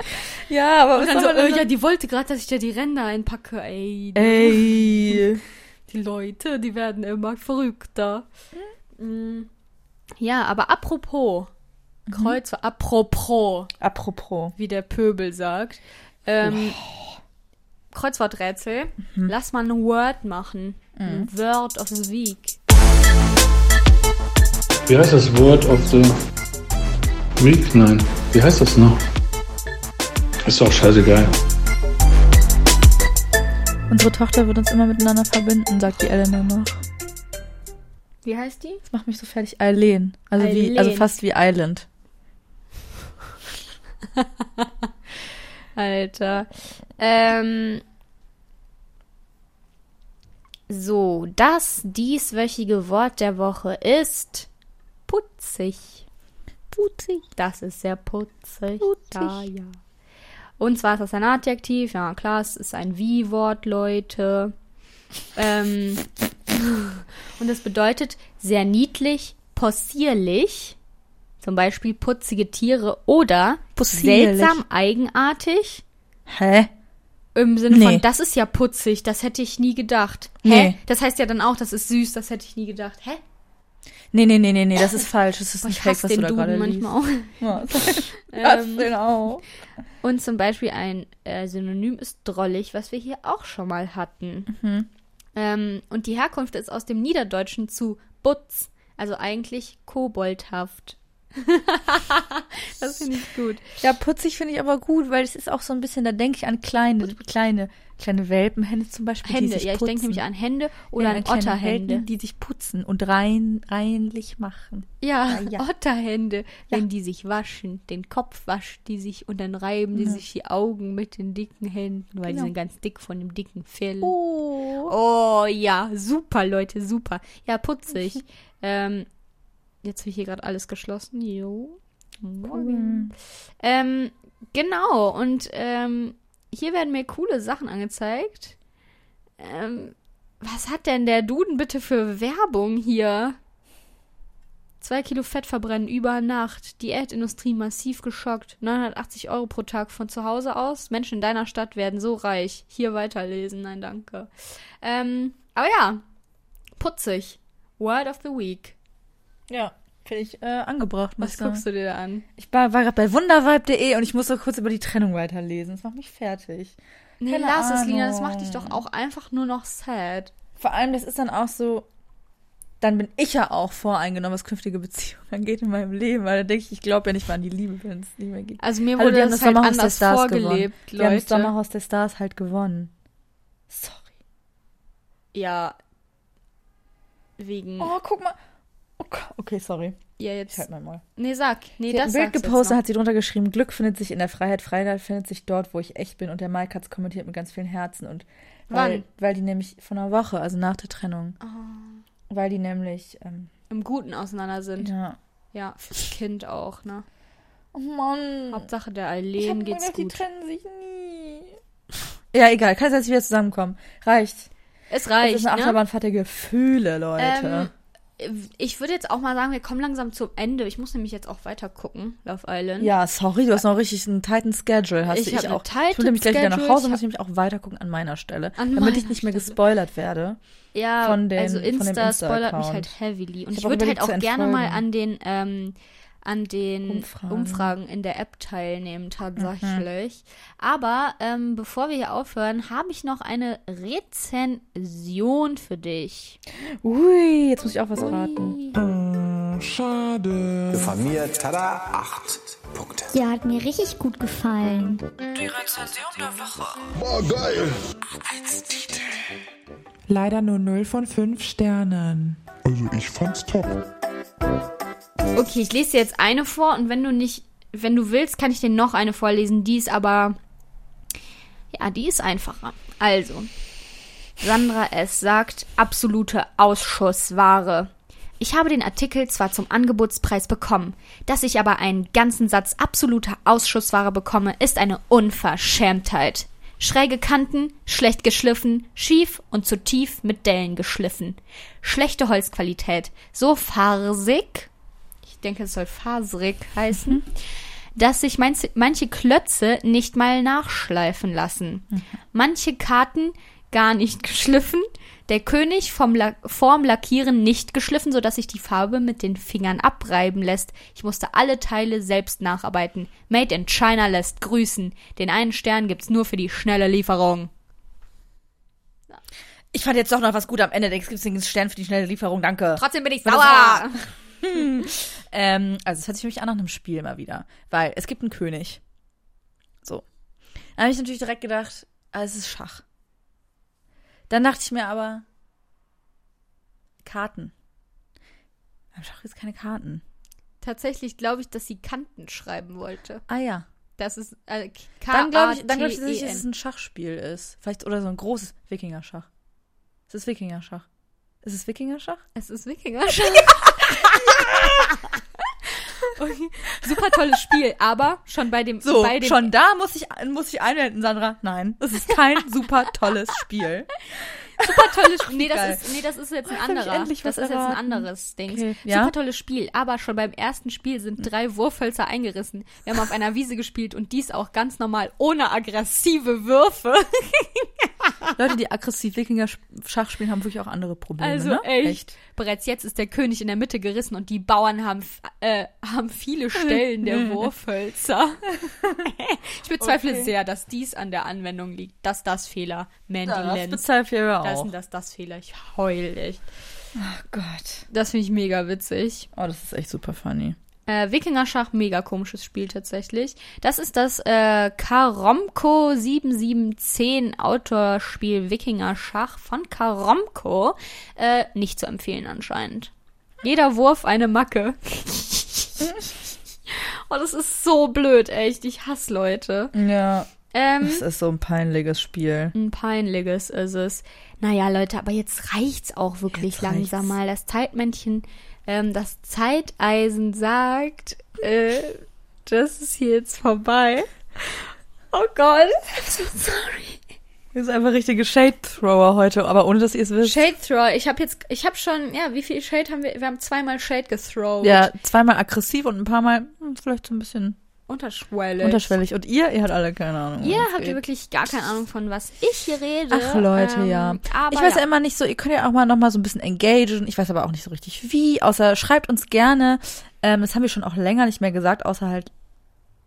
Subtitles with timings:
[0.50, 2.60] ja, aber Und was dann so, äh, denn ja, die wollte gerade, dass ich dir
[2.60, 4.12] die Ränder einpacke, ey.
[4.14, 5.40] dann- Ey.
[5.94, 8.26] Die Leute, die werden immer verrückter.
[8.98, 9.42] Mm.
[10.20, 11.48] Ja, aber apropos,
[12.10, 14.54] Kreuz, apropos, Apropos.
[14.56, 15.82] wie der Pöbel sagt,
[16.26, 16.74] ähm,
[17.92, 20.76] Kreuzworträtsel, lass mal ein Word machen.
[20.98, 22.38] Ein Word of the Week.
[24.88, 26.02] Wie heißt das Word of the
[27.44, 27.74] Week?
[27.76, 28.04] Nein.
[28.34, 28.98] Wie heißt das noch?
[30.46, 31.28] Ist doch scheißegal.
[33.90, 36.64] Unsere Tochter wird uns immer miteinander verbinden, sagt die Elena noch.
[38.24, 38.74] Wie heißt die?
[38.82, 39.60] Das macht mich so fertig.
[39.62, 40.18] Eileen.
[40.30, 40.98] Also wie, also Eileen.
[40.98, 41.88] fast wie Island.
[45.76, 46.48] Alter.
[47.00, 47.82] Ähm,
[50.70, 54.48] so, das dieswöchige Wort der Woche ist
[55.58, 56.06] putzig.
[56.72, 57.22] Putzig.
[57.36, 58.80] Das ist sehr putzig.
[58.80, 59.22] Putzig.
[59.22, 59.64] Ja, ja.
[60.58, 61.94] Und zwar ist das ein Adjektiv.
[61.94, 64.54] Ja, klar, es ist ein Wie-Wort, Leute.
[65.36, 65.98] Ähm,
[67.40, 70.78] und es bedeutet sehr niedlich, possierlich.
[71.40, 74.38] Zum Beispiel putzige Tiere oder Possierlich.
[74.38, 75.84] seltsam eigenartig.
[76.26, 76.70] Hä?
[77.34, 77.86] Im Sinne Nee.
[77.86, 80.30] von, das ist ja putzig, das hätte ich nie gedacht.
[80.44, 80.50] Hä?
[80.50, 80.78] Nee.
[80.86, 83.00] Das heißt ja dann auch, das ist süß, das hätte ich nie gedacht.
[83.02, 83.12] Hä?
[84.12, 85.40] Nee, nee, nee, nee, nee, das ist falsch.
[85.40, 87.12] Das ist Boah, ein Fake, was du da gerade manchmal liest.
[87.42, 87.46] auch.
[87.46, 87.64] Ja,
[88.32, 89.42] das Ähm, auch.
[90.02, 94.58] Und zum Beispiel ein äh, Synonym ist drollig, was wir hier auch schon mal hatten.
[94.62, 94.86] Mhm.
[95.36, 100.98] Ähm, und die Herkunft ist aus dem Niederdeutschen zu Butz, also eigentlich koboldhaft.
[102.80, 103.58] Das finde ich gut.
[103.82, 106.38] Ja, putzig finde ich aber gut, weil es ist auch so ein bisschen, da denke
[106.38, 109.36] ich an kleine, kleine, kleine Welpenhände zum Beispiel.
[109.36, 111.90] die Hände, ja, ich denke nämlich an Hände oder Ja, an Otterhände.
[111.96, 114.86] Welpen, die sich putzen und rein, reinlich machen.
[115.04, 115.70] Ja, Ja, ja.
[115.70, 120.34] Otterhände, wenn die sich waschen, den Kopf waschen die sich und dann reiben die sich
[120.34, 122.44] die Augen mit den dicken Händen, weil Genau.
[122.44, 124.00] die sind ganz dick von dem dicken Fell.
[124.02, 124.90] Oh.
[124.92, 127.22] Oh ja, super, Leute, super.
[127.48, 128.24] Ja, putzig.
[128.62, 129.06] ähm,
[129.84, 131.22] jetzt habe ich hier gerade alles geschlossen.
[131.22, 131.80] Jo.
[132.20, 133.14] Morgen.
[133.64, 134.12] Ähm,
[134.54, 136.16] genau, und ähm,
[136.54, 138.58] hier werden mir coole Sachen angezeigt.
[139.38, 139.96] Ähm,
[140.40, 143.36] was hat denn der Duden bitte für Werbung hier?
[144.82, 146.82] Zwei Kilo Fett verbrennen über Nacht.
[146.82, 148.58] Diätindustrie massiv geschockt.
[148.62, 150.90] 980 Euro pro Tag von zu Hause aus.
[150.90, 152.66] Menschen in deiner Stadt werden so reich.
[152.68, 153.62] Hier weiterlesen.
[153.62, 154.28] Nein, danke.
[154.82, 156.02] Ähm, aber ja.
[156.80, 157.40] Putzig.
[157.78, 158.76] Word of the Week.
[159.52, 159.74] Ja,
[160.06, 161.16] finde ich äh, angebracht.
[161.18, 161.52] Was sagen.
[161.52, 162.24] guckst du dir da an?
[162.36, 165.76] Ich war, war gerade bei wundervibe.de und ich muss noch kurz über die Trennung weiterlesen.
[165.76, 166.76] Das macht mich fertig.
[167.20, 168.08] Nee, Keine lass es, Lina.
[168.08, 168.30] Das Ahnung.
[168.30, 170.34] macht dich doch auch einfach nur noch sad.
[170.56, 171.86] Vor allem, das ist dann auch so,
[172.80, 176.44] dann bin ich ja auch voreingenommen, was künftige Beziehungen angeht in meinem Leben, weil da
[176.44, 178.64] denke ich, ich glaube ja nicht mehr an die Liebe, wenn es nicht mehr gibt.
[178.64, 180.74] Also mir wurde haben das das halt Sommerhaus der anders Stars vorgelebt, gewonnen.
[180.92, 181.28] Die haben das Leute.
[181.28, 182.90] Sommerhaus der Stars halt gewonnen.
[183.68, 183.96] Sorry.
[185.36, 185.76] Ja.
[187.38, 187.82] Wegen.
[187.82, 188.34] Oh, guck mal.
[189.12, 189.94] Oh, okay, sorry.
[190.20, 190.58] ja, Ich jetzt.
[190.60, 191.02] halt mal mal.
[191.16, 191.60] Nee, sag.
[191.80, 194.20] Nee, Sie hat das ein Bild gepostet, hat sie drunter geschrieben, Glück findet sich in
[194.20, 196.30] der Freiheit, Freiheit findet sich dort, wo ich echt bin.
[196.30, 198.08] Und der Mike hat es kommentiert mit ganz vielen Herzen.
[198.08, 198.26] Und
[198.70, 199.04] weil, Wann?
[199.20, 201.36] weil die nämlich von einer Woche, also nach der Trennung,
[202.30, 204.90] weil die nämlich, ähm, Im Guten auseinander sind.
[204.90, 205.18] Ja.
[205.54, 205.74] ja.
[205.78, 207.04] fürs Kind auch, ne?
[207.74, 208.52] Oh Mann.
[208.54, 210.12] Hauptsache der Ich Eileen geht's gedacht, die gut.
[210.14, 211.42] trennen sich nie.
[212.34, 212.76] Ja, egal.
[212.76, 213.78] Kann jetzt wieder zusammenkommen.
[214.06, 214.50] Reicht.
[214.90, 215.62] Es reicht, ist eine ne?
[215.62, 217.24] Achterbahnfahrt der Gefühle, Leute.
[217.44, 217.70] Ähm,
[218.58, 220.66] ich würde jetzt auch mal sagen, wir kommen langsam zum Ende.
[220.66, 222.84] Ich muss nämlich jetzt auch weiter gucken, Love Island.
[222.84, 225.08] ja, sorry, du hast noch richtig einen tighten Schedule.
[225.08, 225.64] Hast Ich du hab einen auch.
[225.64, 226.70] tighten ich will nämlich gleich wieder nach.
[226.70, 228.52] Hause, Ich muss ich nämlich auch weiter gucken an meiner Stelle.
[228.58, 229.34] An damit ich meiner nicht mehr Stelle.
[229.34, 230.38] gespoilert werde.
[230.74, 233.46] Ja, von den- also von dem Insta spoilert mich halt heavily.
[233.46, 235.74] Und Ich ich, hab würde halt auch gerne mal an den, ähm,
[236.24, 237.32] an den Umfragen.
[237.32, 237.88] Umfragen.
[237.88, 240.24] in der App teilnehmen, tatsächlich.
[240.24, 240.30] Mhm.
[240.58, 246.40] Aber ähm, bevor wir hier aufhören, habe ich noch eine Rezension für dich.
[246.84, 248.74] Ui, jetzt muss ich auch was raten.
[248.78, 250.74] Oh, schade.
[250.78, 253.04] Von mir, tada, acht Punkte.
[253.14, 255.00] Ja, hat mir richtig gut gefallen.
[260.08, 262.38] Leider nur 0 von 5 Sternen.
[262.64, 263.66] Also ich fand's top.
[265.38, 268.52] Okay, ich lese dir jetzt eine vor und wenn du nicht, wenn du willst, kann
[268.52, 269.64] ich dir noch eine vorlesen.
[269.64, 270.36] Die ist aber,
[271.80, 272.74] ja, die ist einfacher.
[273.00, 273.44] Also,
[274.38, 275.20] Sandra S.
[275.20, 277.90] sagt, absolute Ausschussware.
[278.40, 280.96] Ich habe den Artikel zwar zum Angebotspreis bekommen,
[281.28, 286.48] dass ich aber einen ganzen Satz absoluter Ausschussware bekomme, ist eine Unverschämtheit.
[286.80, 291.36] Schräge Kanten, schlecht geschliffen, schief und zu tief mit Dellen geschliffen.
[291.82, 294.71] Schlechte Holzqualität, so farsig,
[295.42, 297.24] denke, es soll faserig heißen,
[297.96, 301.86] dass sich manche, manche Klötze nicht mal nachschleifen lassen.
[302.32, 303.32] Manche Karten
[303.72, 304.82] gar nicht geschliffen,
[305.30, 309.80] der König vom La vorm Lackieren nicht geschliffen, sodass sich die Farbe mit den Fingern
[309.80, 310.74] abreiben lässt.
[310.94, 313.08] Ich musste alle Teile selbst nacharbeiten.
[313.30, 314.94] Made in China lässt grüßen.
[315.20, 317.50] Den einen Stern gibt's nur für die schnelle Lieferung.
[319.72, 320.94] Ich fand jetzt doch noch was gut am Ende.
[320.94, 322.42] Es gibt einen Stern für die schnelle Lieferung.
[322.42, 322.76] Danke.
[322.78, 323.90] Trotzdem bin ich sauer.
[325.34, 327.48] Ähm, also es hört sich für mich an nach einem Spiel mal wieder.
[327.70, 328.82] Weil es gibt einen König.
[329.82, 330.04] So.
[330.76, 332.84] Dann habe ich natürlich direkt gedacht, ah, es ist Schach.
[334.28, 335.24] Dann dachte ich mir aber,
[337.06, 337.54] Karten.
[338.94, 340.02] Beim Schach gibt es keine Karten.
[340.60, 343.22] Tatsächlich glaube ich, dass sie Kanten schreiben wollte.
[343.28, 343.68] Ah ja.
[343.98, 344.70] Das ist äh,
[345.06, 347.58] Dann glaube ich, dann glaub ich, dass es ein Schachspiel ist.
[347.62, 349.30] Vielleicht oder so ein großes Wikingerschach.
[350.08, 350.88] Es ist Wikingerschach.
[351.44, 352.18] Ist es Wikingerschach?
[352.34, 353.04] Es ist Wikinger.
[356.20, 356.50] okay.
[356.86, 360.54] Super tolles Spiel, aber schon bei dem, So, bei dem schon da muss ich, muss
[360.54, 361.38] ich einwenden, Sandra.
[361.42, 363.86] Nein, es ist kein super tolles Spiel.
[364.66, 365.38] super tolles Spiel.
[365.38, 367.00] Nee, das ist, nee, das ist jetzt ein anderer.
[367.00, 368.52] Das ist jetzt ein anderes Ding.
[368.52, 369.00] Okay, ja?
[369.00, 372.66] Super tolles Spiel, aber schon beim ersten Spiel sind drei Wurfhölzer eingerissen.
[372.84, 376.94] Wir haben auf einer Wiese gespielt und dies auch ganz normal ohne aggressive Würfe.
[378.38, 381.32] Leute, die aggressiv Wikinger-Schach spielen, haben wirklich auch andere Probleme.
[381.32, 381.60] Also ne?
[381.64, 382.14] echt.
[382.36, 385.04] Bereits jetzt ist der König in der Mitte gerissen und die Bauern haben,
[385.42, 388.30] äh, haben viele Stellen der Wurfhölzer.
[389.64, 390.24] ich bezweifle Okay.
[390.24, 391.96] sehr, dass dies an der Anwendung liegt.
[392.06, 392.88] Dass das Fehler.
[393.08, 393.72] Mandy Ja, das Lenz.
[393.72, 394.64] bezweifle ich aber Das auch.
[394.66, 395.38] und das, das Fehler.
[395.38, 396.42] Ich heul echt.
[396.96, 397.00] Oh
[397.32, 397.86] Gott.
[397.92, 399.30] Das finde ich mega witzig.
[399.38, 400.56] Oh, das ist echt super funny.
[400.88, 403.36] Äh, Wikinger-Schach, mega komisches Spiel tatsächlich.
[403.62, 410.76] Das ist das äh, Karomko 7710 Outdoor-Spiel Wikinger-Schach von Karomko.
[411.16, 412.92] Äh, nicht zu empfehlen anscheinend.
[413.44, 414.74] Jeder Wurf eine Macke.
[417.10, 418.66] oh, das ist so blöd, echt.
[418.66, 419.70] Ich hasse Leute.
[419.74, 420.26] Ja.
[420.54, 422.52] Ähm, Das ist so ein peinliches Spiel.
[422.54, 424.04] ein peinliches ist es.
[424.42, 427.08] Naja, Leute, aber jetzt reicht's auch wirklich Jetzt langsam reicht's.
[427.10, 427.28] mal.
[427.28, 428.24] Das Zeitmännchen,
[428.72, 431.82] ähm, das Zeiteisen sagt, äh,
[432.46, 434.02] das ist hier jetzt vorbei.
[435.12, 435.68] Oh Gott.
[436.08, 437.00] Sorry.
[437.54, 440.34] Das ist einfach richtige Shade-Thrower heute, aber ohne dass ihr es wisst.
[440.34, 440.90] Shade Throw.
[440.96, 443.14] Ich habe jetzt, ich habe schon, ja, wie viel Shade haben wir?
[443.14, 444.66] Wir haben zweimal Shade gethrowt.
[444.66, 447.58] Ja, zweimal aggressiv und ein paar Mal hm, vielleicht so ein bisschen
[447.92, 448.66] Unterschwellig.
[448.66, 449.14] unterschwellig.
[449.14, 450.44] Und ihr, ihr habt alle keine Ahnung.
[450.44, 450.96] Ihr habt ja geht.
[450.96, 453.10] wirklich gar keine Ahnung, von was ich hier rede.
[453.12, 454.16] Ach Leute, Ähm, ja.
[454.52, 454.80] Ich weiß ja.
[454.80, 457.08] ja immer nicht so, ihr könnt ja auch mal noch mal so ein bisschen engagen.
[457.08, 459.80] Ich weiß aber auch nicht so richtig wie, außer schreibt uns gerne.
[460.24, 462.32] Ähm, das haben wir schon auch länger nicht mehr gesagt, außer halt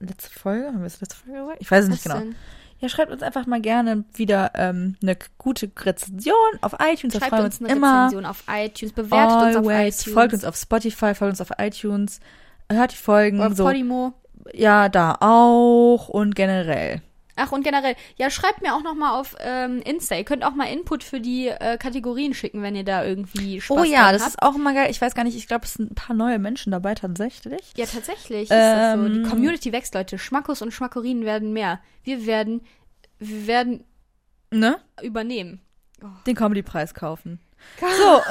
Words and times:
letzte 0.00 0.30
Folge. 0.30 0.66
Haben 0.66 0.80
wir 0.80 0.86
es 0.86 1.00
letzte 1.00 1.16
Folge 1.16 1.40
gesagt? 1.40 1.58
Ich 1.60 1.70
weiß 1.70 1.84
es 1.84 1.90
nicht 1.90 2.02
genau. 2.02 2.18
denn? 2.18 2.34
Ja, 2.80 2.88
schreibt 2.88 3.12
uns 3.12 3.22
einfach 3.22 3.46
mal 3.46 3.60
gerne 3.60 4.04
wieder 4.12 4.52
ähm, 4.56 4.96
eine 5.00 5.16
gute 5.38 5.70
Rezension 5.80 6.34
auf 6.60 6.74
iTunes. 6.80 7.16
Schreibt 7.16 7.32
uns 7.32 7.44
uns 7.44 7.60
eine 7.60 7.72
immer. 7.72 8.06
Rezension 8.06 8.26
auf 8.26 8.44
iTunes, 8.48 8.92
bewertet 8.92 9.42
uns 9.42 9.56
auf 9.56 9.68
Always. 9.68 10.00
iTunes. 10.00 10.14
Folgt 10.14 10.34
uns 10.34 10.44
auf 10.44 10.56
Spotify, 10.56 11.14
folgt 11.14 11.30
uns 11.32 11.40
auf 11.40 11.56
iTunes. 11.58 12.20
Hört 12.70 12.92
die 12.92 12.96
Folgen 12.96 13.40
Oder 13.40 13.54
so. 13.54 13.64
Podimo. 13.64 14.12
Ja, 14.52 14.88
da 14.88 15.16
auch 15.20 16.08
und 16.08 16.34
generell. 16.34 17.00
Ach, 17.36 17.50
und 17.50 17.64
generell, 17.64 17.96
ja, 18.14 18.30
schreibt 18.30 18.62
mir 18.62 18.76
auch 18.76 18.82
noch 18.84 18.94
mal 18.94 19.18
auf 19.18 19.34
ähm, 19.40 19.82
Insta. 19.82 20.14
Ihr 20.14 20.24
könnt 20.24 20.44
auch 20.44 20.54
mal 20.54 20.66
Input 20.66 21.02
für 21.02 21.20
die 21.20 21.48
äh, 21.48 21.78
Kategorien 21.78 22.32
schicken, 22.32 22.62
wenn 22.62 22.76
ihr 22.76 22.84
da 22.84 23.04
irgendwie 23.04 23.60
Spaß 23.60 23.76
oh 23.76 23.82
ja, 23.82 24.12
das 24.12 24.22
habt. 24.22 24.30
ist 24.34 24.42
auch 24.42 24.54
immer 24.54 24.72
geil. 24.72 24.88
Ich 24.90 25.00
weiß 25.00 25.16
gar 25.16 25.24
nicht, 25.24 25.36
ich 25.36 25.48
glaube, 25.48 25.64
es 25.64 25.74
sind 25.74 25.90
ein 25.90 25.94
paar 25.96 26.14
neue 26.14 26.38
Menschen 26.38 26.70
dabei 26.70 26.94
tatsächlich. 26.94 27.72
Ja, 27.76 27.86
tatsächlich 27.86 28.50
das 28.50 28.94
so. 28.94 29.08
Die 29.08 29.18
Ähm. 29.18 29.28
Community 29.28 29.72
wächst, 29.72 29.94
Leute. 29.94 30.16
Schmackos 30.16 30.62
und 30.62 30.70
Schmackorinen 30.72 31.24
werden 31.24 31.52
mehr. 31.52 31.80
Wir 32.04 32.24
werden, 32.24 32.60
wir 33.18 33.46
werden 33.48 33.84
Ne? 34.52 34.76
übernehmen. 35.02 35.60
Den 36.28 36.36
Comedy-Preis 36.36 36.94
kaufen. 36.94 37.40
So, 37.80 38.22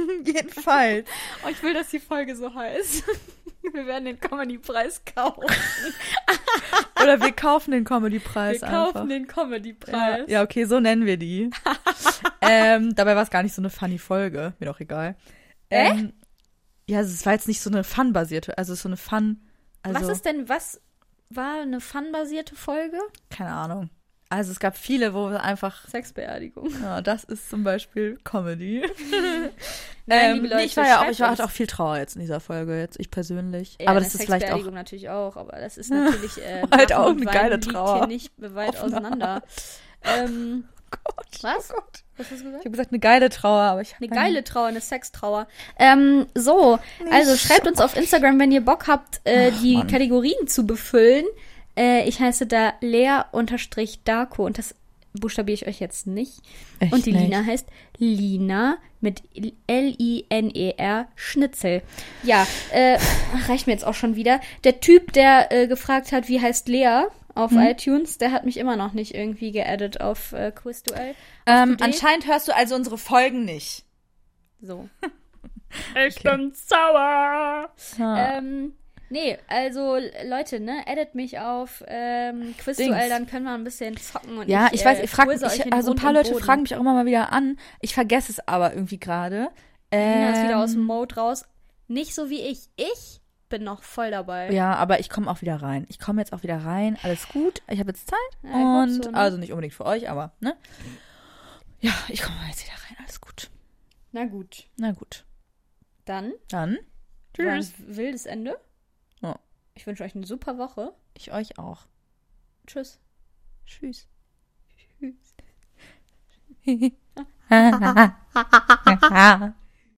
jedenfalls. 0.24 1.08
Oh, 1.44 1.48
ich 1.50 1.62
will, 1.62 1.74
dass 1.74 1.88
die 1.88 2.00
Folge 2.00 2.36
so 2.36 2.54
heißt. 2.54 3.04
Wir 3.72 3.86
werden 3.86 4.04
den 4.04 4.20
Comedy-Preis 4.20 5.02
kaufen. 5.06 5.42
Oder 7.02 7.18
wir 7.18 7.32
kaufen 7.32 7.70
den 7.70 7.84
Comedy-Preis 7.84 8.60
Wir 8.60 8.68
einfach. 8.68 8.92
kaufen 8.92 9.08
den 9.08 9.26
Comedy-Preis. 9.26 10.24
Ja, 10.28 10.42
okay, 10.42 10.66
so 10.66 10.80
nennen 10.80 11.06
wir 11.06 11.16
die. 11.16 11.50
ähm, 12.42 12.94
dabei 12.94 13.16
war 13.16 13.22
es 13.22 13.30
gar 13.30 13.42
nicht 13.42 13.54
so 13.54 13.62
eine 13.62 13.70
funny 13.70 13.98
Folge. 13.98 14.52
Mir 14.58 14.66
doch 14.66 14.80
egal. 14.80 15.16
Ähm, 15.70 16.12
ja, 16.86 17.00
es 17.00 17.24
war 17.24 17.32
jetzt 17.32 17.48
nicht 17.48 17.62
so 17.62 17.70
eine 17.70 17.84
Fun-basierte, 17.84 18.58
also 18.58 18.74
so 18.74 18.86
eine 18.88 18.98
Fun. 18.98 19.40
Also, 19.82 20.00
was 20.00 20.08
ist 20.08 20.26
denn, 20.26 20.48
was 20.48 20.80
war 21.30 21.62
eine 21.62 21.80
fun-basierte 21.80 22.54
Folge? 22.54 22.98
Keine 23.30 23.52
Ahnung. 23.52 23.90
Also 24.34 24.50
es 24.50 24.58
gab 24.58 24.76
viele, 24.76 25.14
wo 25.14 25.26
einfach. 25.26 25.86
Sexbeerdigung. 25.88 26.68
Ja, 26.82 27.00
das 27.00 27.22
ist 27.22 27.48
zum 27.48 27.62
Beispiel 27.62 28.18
Comedy. 28.24 28.82
Nein, 30.06 30.36
ähm, 30.36 30.42
Leute, 30.42 30.56
nee, 30.56 30.64
ich 30.64 30.76
war 30.76 30.86
ja 30.86 31.02
auch, 31.02 31.08
ich 31.08 31.20
war 31.20 31.30
hatte 31.30 31.44
auch 31.44 31.50
viel 31.50 31.68
Trauer 31.68 31.98
jetzt 31.98 32.16
in 32.16 32.20
dieser 32.20 32.40
Folge, 32.40 32.78
jetzt 32.78 32.98
ich 32.98 33.12
persönlich. 33.12 33.76
Ja, 33.80 33.90
aber 33.90 34.00
das 34.00 34.14
ist 34.14 34.24
vielleicht 34.24 34.50
auch. 34.50 34.70
Natürlich 34.72 35.08
auch, 35.08 35.36
aber 35.36 35.58
das 35.58 35.78
ist 35.78 35.90
natürlich 35.90 36.38
äh, 36.38 36.62
Halt 36.70 36.92
auch 36.92 37.10
eine 37.10 37.24
geile 37.24 37.60
Trauer. 37.60 37.98
hier 37.98 38.06
nicht 38.08 38.32
weit 38.38 38.76
auseinander. 38.76 39.42
ähm, 40.02 40.64
Gott, 40.90 41.42
was? 41.42 41.70
Oh 41.70 41.74
Gott. 41.74 42.04
Was 42.16 42.30
hast 42.30 42.40
du 42.40 42.44
gesagt? 42.44 42.60
Ich 42.60 42.66
habe 42.66 42.70
gesagt, 42.70 42.92
eine 42.92 43.00
geile 43.00 43.28
Trauer, 43.28 43.62
aber 43.62 43.82
ich 43.82 43.94
Eine 43.96 44.08
geile 44.08 44.44
Trauer, 44.44 44.66
eine 44.66 44.80
Sextrauer. 44.80 45.46
Ähm, 45.78 46.26
so, 46.34 46.78
also 47.10 47.36
schreibt 47.36 47.66
uns 47.66 47.80
auf 47.80 47.96
Instagram, 47.96 48.38
wenn 48.38 48.52
ihr 48.52 48.64
Bock 48.64 48.86
habt, 48.88 49.20
äh, 49.24 49.52
die 49.62 49.76
Mann. 49.76 49.86
Kategorien 49.86 50.46
zu 50.46 50.66
befüllen. 50.66 51.24
Äh, 51.76 52.08
ich 52.08 52.20
heiße 52.20 52.46
da 52.46 52.74
Lea-Darko 52.80 54.44
und 54.44 54.58
das 54.58 54.74
buchstabiere 55.12 55.54
ich 55.54 55.66
euch 55.66 55.80
jetzt 55.80 56.06
nicht. 56.06 56.40
Echt 56.80 56.92
und 56.92 57.06
die 57.06 57.12
nicht. 57.12 57.22
Lina 57.22 57.44
heißt 57.44 57.68
Lina 57.98 58.78
mit 59.00 59.22
L-I-N-E-R 59.66 61.00
E 61.02 61.04
Schnitzel. 61.14 61.82
Ja, 62.22 62.46
äh, 62.72 62.98
reicht 63.48 63.66
mir 63.66 63.72
jetzt 63.72 63.86
auch 63.86 63.94
schon 63.94 64.16
wieder. 64.16 64.40
Der 64.64 64.80
Typ, 64.80 65.12
der 65.12 65.52
äh, 65.52 65.66
gefragt 65.68 66.12
hat, 66.12 66.28
wie 66.28 66.40
heißt 66.40 66.68
Lea 66.68 67.04
auf 67.34 67.50
Hm? 67.52 67.60
iTunes, 67.60 68.18
der 68.18 68.32
hat 68.32 68.44
mich 68.44 68.56
immer 68.56 68.76
noch 68.76 68.92
nicht 68.92 69.14
irgendwie 69.14 69.52
geaddet 69.52 70.00
auf 70.00 70.32
äh, 70.32 70.52
Quizduell. 70.52 71.14
Ähm, 71.46 71.76
anscheinend 71.80 72.26
hörst 72.26 72.48
du 72.48 72.54
also 72.54 72.74
unsere 72.74 72.98
Folgen 72.98 73.44
nicht. 73.44 73.84
So. 74.60 74.88
Ich 76.06 76.22
bin 76.22 76.52
sauer. 76.54 77.68
Ähm, 77.98 78.74
nee, 79.10 79.38
also 79.48 79.98
Leute, 80.26 80.60
ne, 80.60 80.86
edit 80.86 81.14
mich 81.14 81.38
auf 81.38 81.82
ähm, 81.86 82.54
Quizduell, 82.58 83.08
dann 83.08 83.26
können 83.26 83.44
wir 83.44 83.52
ein 83.54 83.64
bisschen 83.64 83.96
zocken 83.96 84.38
und 84.38 84.48
Ja, 84.48 84.68
ich, 84.72 84.84
weiß, 84.84 84.98
äh, 84.98 85.04
ich 85.04 85.10
frag, 85.10 85.28
quizze 85.28 85.46
euch 85.46 85.58
ich, 85.60 85.66
in 85.66 85.72
also 85.72 85.92
ein 85.92 85.96
paar 85.96 86.12
Leute 86.12 86.34
fragen 86.34 86.62
mich 86.62 86.74
auch 86.74 86.80
immer 86.80 86.94
mal 86.94 87.06
wieder 87.06 87.32
an. 87.32 87.58
Ich 87.80 87.94
vergesse 87.94 88.32
es 88.32 88.46
aber 88.48 88.72
irgendwie 88.74 88.98
gerade. 88.98 89.48
Nina 89.92 90.30
ist 90.32 90.42
wieder 90.44 90.58
aus 90.58 90.72
dem 90.72 90.80
Ähm, 90.80 90.86
Mode 90.86 91.14
raus. 91.16 91.44
Nicht 91.86 92.14
so 92.14 92.30
wie 92.30 92.40
ich. 92.40 92.68
Ich 92.76 93.20
bin 93.48 93.62
noch 93.62 93.82
voll 93.82 94.10
dabei. 94.10 94.50
Ja, 94.50 94.74
aber 94.74 94.98
ich 95.00 95.08
komme 95.08 95.30
auch 95.30 95.40
wieder 95.42 95.62
rein. 95.62 95.86
Ich 95.88 96.00
komme 96.00 96.20
jetzt 96.20 96.32
auch 96.32 96.42
wieder 96.42 96.64
rein. 96.64 96.98
Alles 97.02 97.28
gut. 97.28 97.62
Ich 97.68 97.78
habe 97.78 97.90
jetzt 97.90 98.08
Zeit. 98.08 98.18
Ja, 98.42 98.50
ich 98.50 98.90
und 98.96 99.04
so, 99.04 99.10
ne? 99.10 99.16
also 99.16 99.36
nicht 99.36 99.52
unbedingt 99.52 99.74
für 99.74 99.84
euch, 99.86 100.08
aber 100.10 100.32
ne? 100.40 100.56
Ja, 101.80 101.92
ich 102.08 102.22
komme 102.22 102.36
jetzt 102.48 102.64
wieder 102.64 102.74
rein. 102.88 102.96
Alles 103.04 103.20
gut. 103.20 103.50
Na 104.12 104.24
gut, 104.24 104.64
Na 104.76 104.92
gut. 104.92 105.24
dann 106.04 106.32
Dann 106.48 106.78
tschüss. 107.34 107.72
wildes 107.78 108.26
Ende. 108.26 108.56
Ich 109.74 109.86
wünsche 109.86 110.04
euch 110.04 110.14
eine 110.14 110.26
super 110.26 110.58
Woche. 110.58 110.94
Ich 111.14 111.32
euch 111.32 111.58
auch. 111.58 111.86
Tschüss. 112.66 113.00
Tschüss. 113.66 114.06
Tschüss. 114.98 115.34